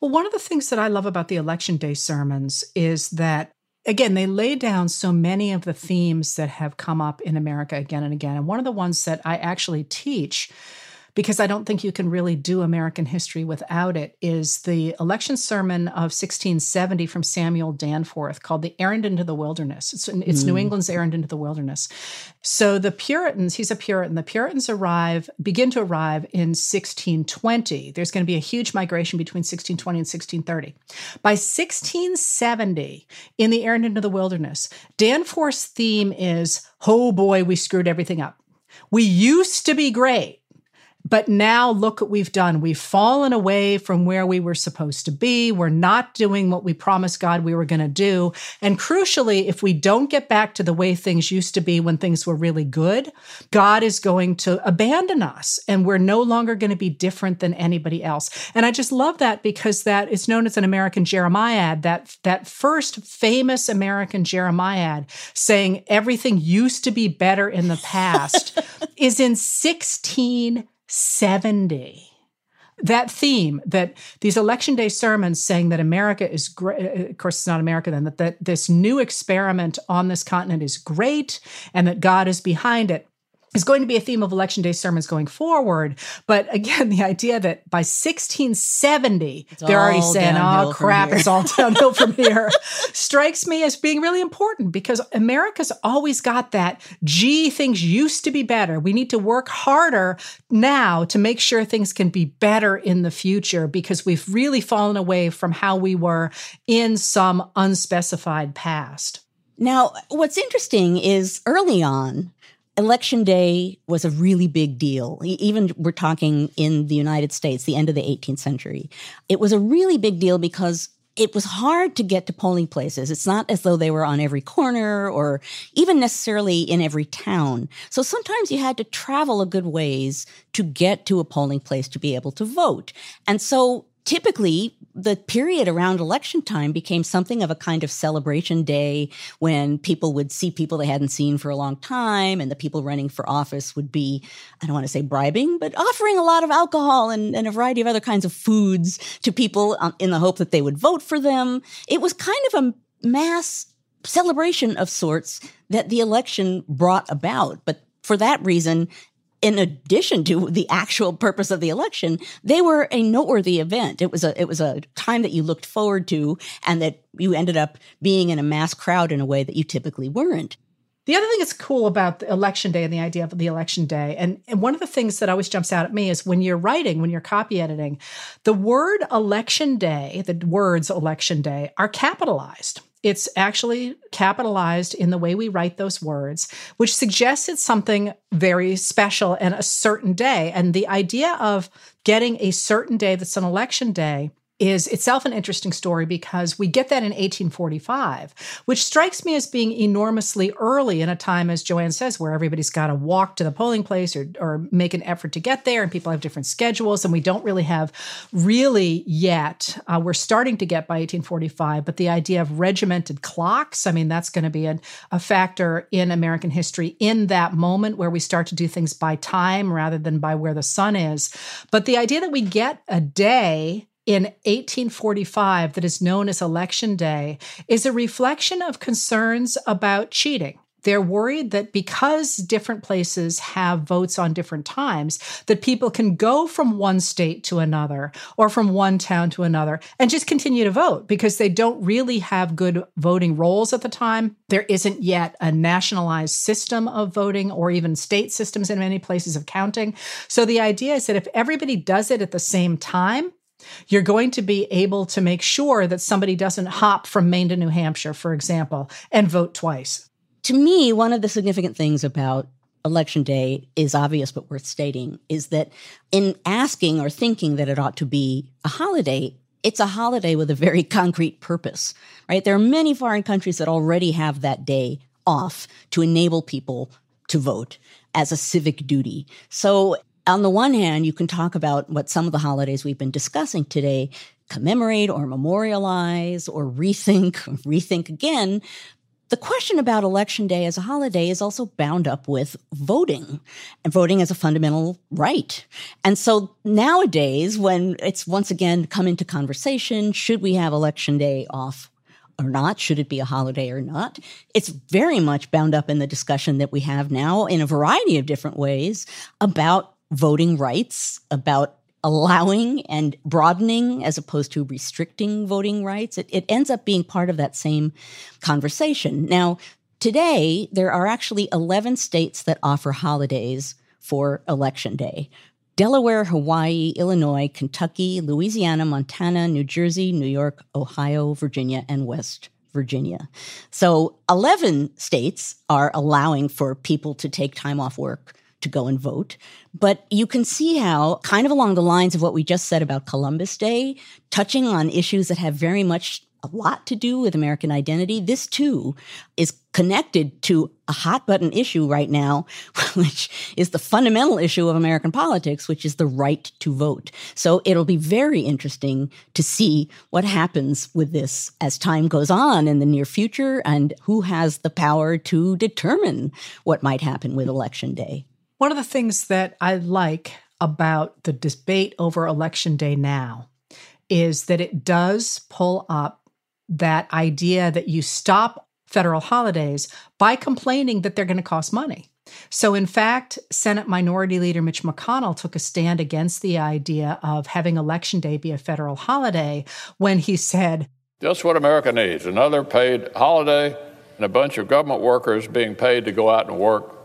[0.00, 3.52] Well, one of the things that I love about the election day sermons is that
[3.90, 7.74] again, they lay down so many of the themes that have come up in America
[7.74, 8.36] again and again.
[8.36, 10.50] And one of the ones that I actually teach
[11.14, 15.36] because I don't think you can really do American history without it, is the election
[15.36, 19.92] sermon of 1670 from Samuel Danforth called The Errand into the Wilderness.
[19.92, 20.46] It's, it's mm.
[20.46, 21.88] New England's Errand into the Wilderness.
[22.42, 27.92] So the Puritans, he's a Puritan, the Puritans arrive, begin to arrive in 1620.
[27.92, 30.74] There's going to be a huge migration between 1620 and 1630.
[31.22, 33.06] By 1670,
[33.38, 38.40] in The Errand into the Wilderness, Danforth's theme is, oh boy, we screwed everything up.
[38.90, 40.40] We used to be great
[41.10, 42.60] but now look what we've done.
[42.60, 45.52] We've fallen away from where we were supposed to be.
[45.52, 48.32] We're not doing what we promised God we were going to do.
[48.62, 51.98] And crucially, if we don't get back to the way things used to be when
[51.98, 53.10] things were really good,
[53.50, 57.54] God is going to abandon us and we're no longer going to be different than
[57.54, 58.30] anybody else.
[58.54, 62.46] And I just love that because that is known as an American jeremiad that, that
[62.46, 68.58] first famous American jeremiad saying everything used to be better in the past
[68.96, 72.10] is in 16 70
[72.82, 77.36] that theme that these election day sermons saying that America is great, uh, of course,
[77.36, 81.40] it's not America then, that, that this new experiment on this continent is great
[81.74, 83.06] and that God is behind it
[83.54, 85.98] is going to be a theme of election day sermons going forward.
[86.26, 91.44] But again, the idea that by 1670, it's they're already saying, oh crap, it's all
[91.56, 92.50] downhill from here,
[92.92, 98.30] strikes me as being really important because America's always got that, gee, things used to
[98.30, 98.78] be better.
[98.78, 100.16] We need to work harder
[100.50, 104.96] now to make sure things can be better in the future because we've really fallen
[104.96, 106.30] away from how we were
[106.66, 109.20] in some unspecified past.
[109.58, 112.32] Now, what's interesting is early on,
[112.76, 115.20] Election day was a really big deal.
[115.24, 118.88] Even we're talking in the United States, the end of the 18th century.
[119.28, 123.10] It was a really big deal because it was hard to get to polling places.
[123.10, 125.40] It's not as though they were on every corner or
[125.74, 127.68] even necessarily in every town.
[127.90, 131.88] So sometimes you had to travel a good ways to get to a polling place
[131.88, 132.92] to be able to vote.
[133.26, 138.64] And so typically the period around election time became something of a kind of celebration
[138.64, 142.56] day when people would see people they hadn't seen for a long time and the
[142.56, 144.22] people running for office would be
[144.60, 147.50] i don't want to say bribing but offering a lot of alcohol and, and a
[147.50, 150.78] variety of other kinds of foods to people um, in the hope that they would
[150.78, 151.62] vote for them.
[151.88, 153.66] It was kind of a mass
[154.04, 157.64] celebration of sorts that the election brought about.
[157.64, 158.88] But for that reason
[159.42, 164.02] in addition to the actual purpose of the election, they were a noteworthy event.
[164.02, 167.34] It was a it was a time that you looked forward to and that you
[167.34, 170.56] ended up being in a mass crowd in a way that you typically weren't.
[171.06, 174.14] The other thing that's cool about election day and the idea of the election day,
[174.16, 176.58] and, and one of the things that always jumps out at me is when you're
[176.58, 177.98] writing, when you're copy editing,
[178.44, 182.80] the word election day, the words election day are capitalized.
[183.02, 188.76] It's actually capitalized in the way we write those words, which suggests it's something very
[188.76, 190.52] special and a certain day.
[190.52, 191.70] And the idea of
[192.04, 194.30] getting a certain day that's an election day
[194.60, 199.46] is itself an interesting story because we get that in 1845, which strikes me as
[199.46, 203.44] being enormously early in a time, as Joanne says, where everybody's got to walk to
[203.44, 206.44] the polling place or, or make an effort to get there, and people have different
[206.44, 207.04] schedules.
[207.04, 207.90] And we don't really have,
[208.32, 213.86] really yet, uh, we're starting to get by 1845, but the idea of regimented clocks,
[213.86, 214.78] I mean, that's going to be a,
[215.10, 219.16] a factor in American history in that moment where we start to do things by
[219.16, 221.34] time rather than by where the sun is.
[221.70, 226.96] But the idea that we get a day in 1845 that is known as Election
[226.96, 227.38] Day
[227.68, 230.58] is a reflection of concerns about cheating.
[230.82, 236.46] They're worried that because different places have votes on different times, that people can go
[236.46, 240.70] from one state to another or from one town to another and just continue to
[240.70, 244.36] vote because they don't really have good voting rolls at the time.
[244.48, 249.36] There isn't yet a nationalized system of voting or even state systems in many places
[249.36, 249.94] of counting.
[250.28, 253.32] So the idea is that if everybody does it at the same time,
[253.88, 257.56] you're going to be able to make sure that somebody doesn't hop from Maine to
[257.56, 260.08] New Hampshire, for example, and vote twice.
[260.44, 262.48] To me, one of the significant things about
[262.84, 265.70] election day is obvious but worth stating is that
[266.12, 270.50] in asking or thinking that it ought to be a holiday, it's a holiday with
[270.50, 271.94] a very concrete purpose,
[272.28, 272.44] right?
[272.44, 276.90] There are many foreign countries that already have that day off to enable people
[277.28, 277.78] to vote
[278.14, 279.26] as a civic duty.
[279.48, 279.96] So
[280.30, 283.10] on the one hand, you can talk about what some of the holidays we've been
[283.10, 284.10] discussing today
[284.48, 287.32] commemorate or memorialize or rethink,
[287.64, 288.62] rethink again.
[289.28, 293.40] The question about Election Day as a holiday is also bound up with voting
[293.84, 295.64] and voting as a fundamental right.
[296.02, 301.46] And so nowadays, when it's once again come into conversation, should we have Election Day
[301.50, 301.90] off
[302.40, 302.80] or not?
[302.80, 304.18] Should it be a holiday or not?
[304.52, 308.18] It's very much bound up in the discussion that we have now in a variety
[308.18, 309.06] of different ways
[309.40, 316.18] about voting rights, about allowing and broadening as opposed to restricting voting rights.
[316.18, 317.92] It, it ends up being part of that same
[318.40, 319.26] conversation.
[319.26, 319.58] Now,
[319.98, 325.28] today, there are actually 11 states that offer holidays for Election Day.
[325.76, 333.28] Delaware, Hawaii, Illinois, Kentucky, Louisiana, Montana, New Jersey, New York, Ohio, Virginia, and West Virginia.
[333.70, 338.98] So 11 states are allowing for people to take time off work to go and
[338.98, 339.36] vote.
[339.74, 342.82] But you can see how, kind of along the lines of what we just said
[342.82, 343.96] about Columbus Day,
[344.30, 348.20] touching on issues that have very much a lot to do with American identity.
[348.20, 348.94] This too
[349.36, 352.46] is connected to a hot button issue right now,
[352.94, 357.10] which is the fundamental issue of American politics, which is the right to vote.
[357.34, 362.66] So it'll be very interesting to see what happens with this as time goes on
[362.66, 366.32] in the near future and who has the power to determine
[366.64, 368.24] what might happen with election day.
[368.60, 373.48] One of the things that I like about the debate over election day now
[374.10, 376.28] is that it does pull up
[376.68, 379.88] that idea that you stop federal holidays
[380.18, 382.10] by complaining that they're going to cost money.
[382.50, 387.46] So, in fact, Senate Minority Leader Mitch McConnell took a stand against the idea of
[387.46, 389.64] having Election Day be a federal holiday
[389.96, 390.86] when he said,
[391.22, 393.74] Just what America needs another paid holiday
[394.16, 396.99] and a bunch of government workers being paid to go out and work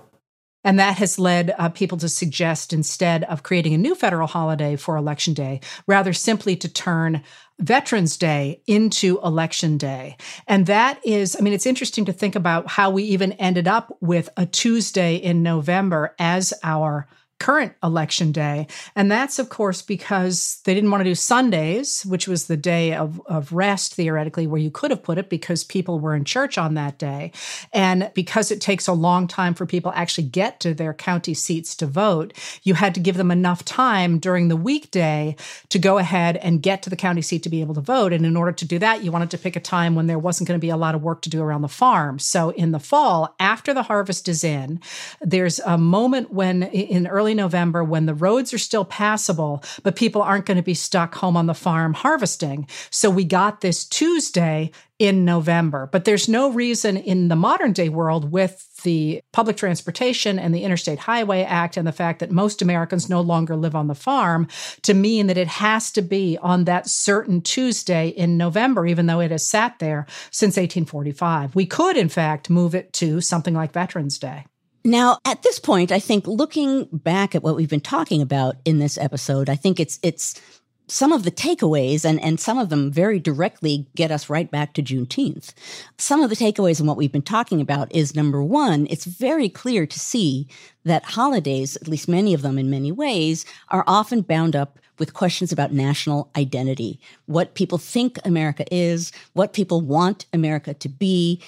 [0.65, 4.75] and that has led uh, people to suggest instead of creating a new federal holiday
[4.75, 7.23] for Election Day, rather simply to turn
[7.59, 10.17] Veterans Day into Election Day.
[10.47, 13.95] And that is, I mean, it's interesting to think about how we even ended up
[14.01, 17.07] with a Tuesday in November as our
[17.39, 18.67] current election day.
[18.95, 22.93] And that's, of course, because they didn't want to do Sundays, which was the day
[22.93, 26.57] of, of rest, theoretically, where you could have put it because people were in church
[26.57, 27.31] on that day.
[27.73, 31.75] And because it takes a long time for people actually get to their county seats
[31.75, 32.33] to vote,
[32.63, 35.35] you had to give them enough time during the weekday
[35.69, 38.13] to go ahead and get to the county seat to be able to vote.
[38.13, 40.47] And in order to do that, you wanted to pick a time when there wasn't
[40.47, 42.17] going to be a lot of work to do around the farm.
[42.17, 44.79] So in the fall, after the harvest is in,
[45.19, 49.95] there's a moment when in early early November when the roads are still passable, but
[49.95, 52.67] people aren't going to be stuck home on the farm harvesting.
[52.91, 54.69] So we got this Tuesday
[54.99, 55.89] in November.
[55.91, 60.63] But there's no reason in the modern day world with the public transportation and the
[60.63, 64.47] Interstate Highway Act and the fact that most Americans no longer live on the farm
[64.83, 69.19] to mean that it has to be on that certain Tuesday in November, even though
[69.19, 71.55] it has sat there since 1845.
[71.55, 74.45] We could, in fact, move it to something like Veterans Day.
[74.85, 78.77] Now, at this point, I think looking back at what we've been talking about in
[78.77, 80.39] this episode, I think it's it's
[80.87, 84.75] some of the takeaways, and, and some of them very directly get us right back
[84.75, 85.53] to Juneteenth.
[85.97, 89.49] Some of the takeaways in what we've been talking about is number one, it's very
[89.49, 90.47] clear to see
[90.83, 95.13] that holidays, at least many of them in many ways, are often bound up with
[95.13, 101.41] questions about national identity, what people think America is, what people want America to be,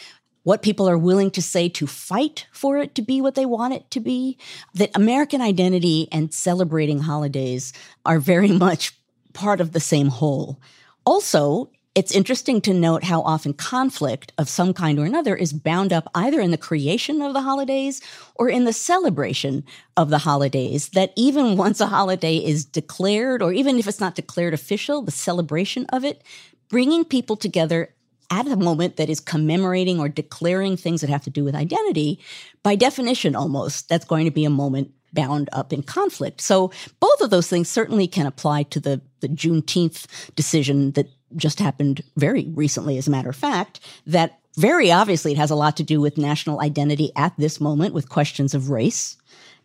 [0.48, 3.74] what people are willing to say to fight for it to be what they want
[3.74, 4.38] it to be.
[4.76, 7.74] That American identity and celebrating holidays
[8.06, 8.98] are very much
[9.34, 10.58] part of the same whole.
[11.06, 15.92] Also, it's interesting to note how often conflict of some kind or another is bound
[15.92, 18.02] up either in the creation of the holidays
[18.36, 19.66] or in the celebration
[19.98, 20.88] of the holidays.
[20.90, 25.12] That even once a holiday is declared, or even if it's not declared official, the
[25.12, 26.24] celebration of it,
[26.70, 27.94] bringing people together
[28.30, 32.20] at a moment that is commemorating or declaring things that have to do with identity,
[32.64, 36.42] by definition almost, that's going to be a moment bound up in conflict.
[36.42, 40.06] So both of those things certainly can apply to the, the Juneteenth
[40.36, 45.38] decision that just happened very recently, as a matter of fact, that very obviously it
[45.38, 49.18] has a lot to do with national identity at this moment with questions of race.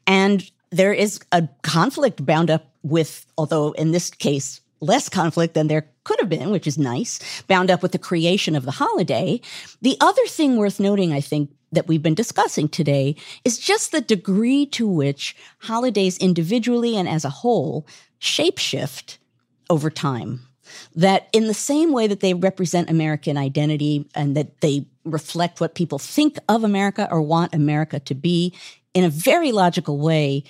[0.07, 5.69] And there is a conflict bound up with, although in this case, less conflict than
[5.69, 9.41] there could have been, which is nice, bound up with the creation of the holiday.
[9.81, 14.03] The other thing worth noting, I think, that we've been discussing today is just the
[14.03, 17.87] degree to which holidays individually and as a whole
[18.21, 19.17] shapeshift
[19.71, 20.41] over time.
[20.95, 25.75] That in the same way that they represent American identity and that they reflect what
[25.75, 28.55] people think of America or want America to be,
[28.95, 30.45] in a very logical way,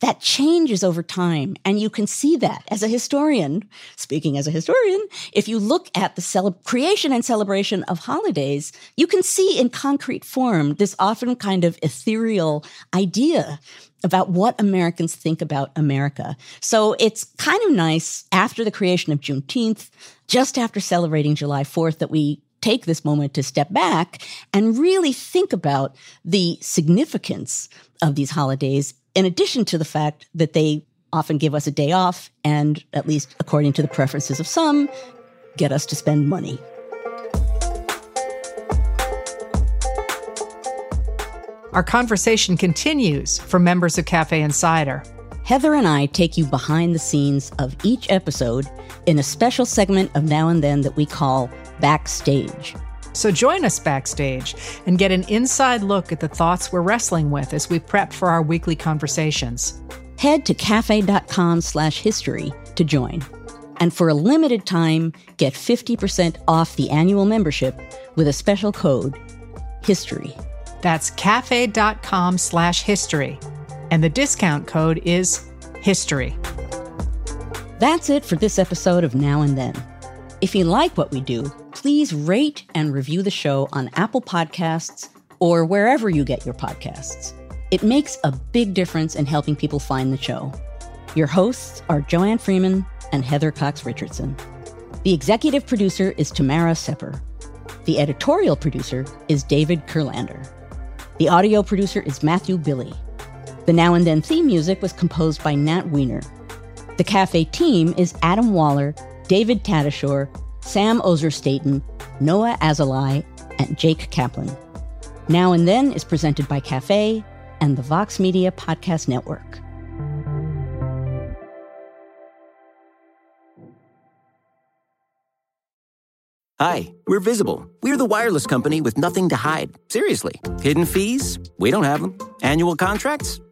[0.00, 1.56] that changes over time.
[1.64, 5.00] And you can see that as a historian, speaking as a historian,
[5.32, 9.68] if you look at the cele- creation and celebration of holidays, you can see in
[9.68, 13.60] concrete form this often kind of ethereal idea
[14.02, 16.36] about what Americans think about America.
[16.60, 19.90] So it's kind of nice after the creation of Juneteenth,
[20.26, 25.12] just after celebrating July 4th, that we take this moment to step back and really
[25.12, 27.68] think about the significance
[28.02, 31.92] of these holidays in addition to the fact that they often give us a day
[31.92, 34.88] off and, at least according to the preferences of some,
[35.56, 36.58] get us to spend money.
[41.72, 45.02] Our conversation continues for members of Cafe Insider.
[45.44, 48.66] Heather and I take you behind the scenes of each episode
[49.06, 51.50] in a special segment of Now and Then that we call
[51.80, 52.74] Backstage.
[53.12, 54.54] So join us backstage
[54.86, 58.28] and get an inside look at the thoughts we're wrestling with as we prep for
[58.28, 59.82] our weekly conversations.
[60.18, 63.22] Head to cafe.com slash history to join.
[63.78, 67.80] And for a limited time, get 50% off the annual membership
[68.14, 69.18] with a special code,
[69.82, 70.36] HISTORY.
[70.82, 73.38] That's cafe.com slash history.
[73.90, 75.50] And the discount code is
[75.82, 76.36] HISTORY.
[77.78, 79.74] That's it for this episode of Now and Then.
[80.42, 81.50] If you like what we do,
[81.80, 85.08] please rate and review the show on Apple Podcasts
[85.38, 87.32] or wherever you get your podcasts.
[87.70, 90.52] It makes a big difference in helping people find the show.
[91.14, 94.36] Your hosts are Joanne Freeman and Heather Cox Richardson.
[95.04, 97.18] The executive producer is Tamara Sepper.
[97.86, 100.46] The editorial producer is David Kurlander.
[101.18, 102.92] The audio producer is Matthew Billy.
[103.64, 106.20] The Now and Then theme music was composed by Nat Weiner.
[106.98, 108.94] The cafe team is Adam Waller,
[109.28, 110.28] David Tatasciore,
[110.60, 111.82] Sam Ozer Staten,
[112.20, 113.24] Noah Azulai,
[113.58, 114.54] and Jake Kaplan.
[115.28, 117.24] Now and Then is presented by Cafe
[117.60, 119.60] and the Vox Media Podcast Network.
[126.58, 127.66] Hi, we're Visible.
[127.82, 129.70] We're the wireless company with nothing to hide.
[129.88, 130.38] Seriously.
[130.60, 131.38] Hidden fees?
[131.58, 132.18] We don't have them.
[132.42, 133.40] Annual contracts?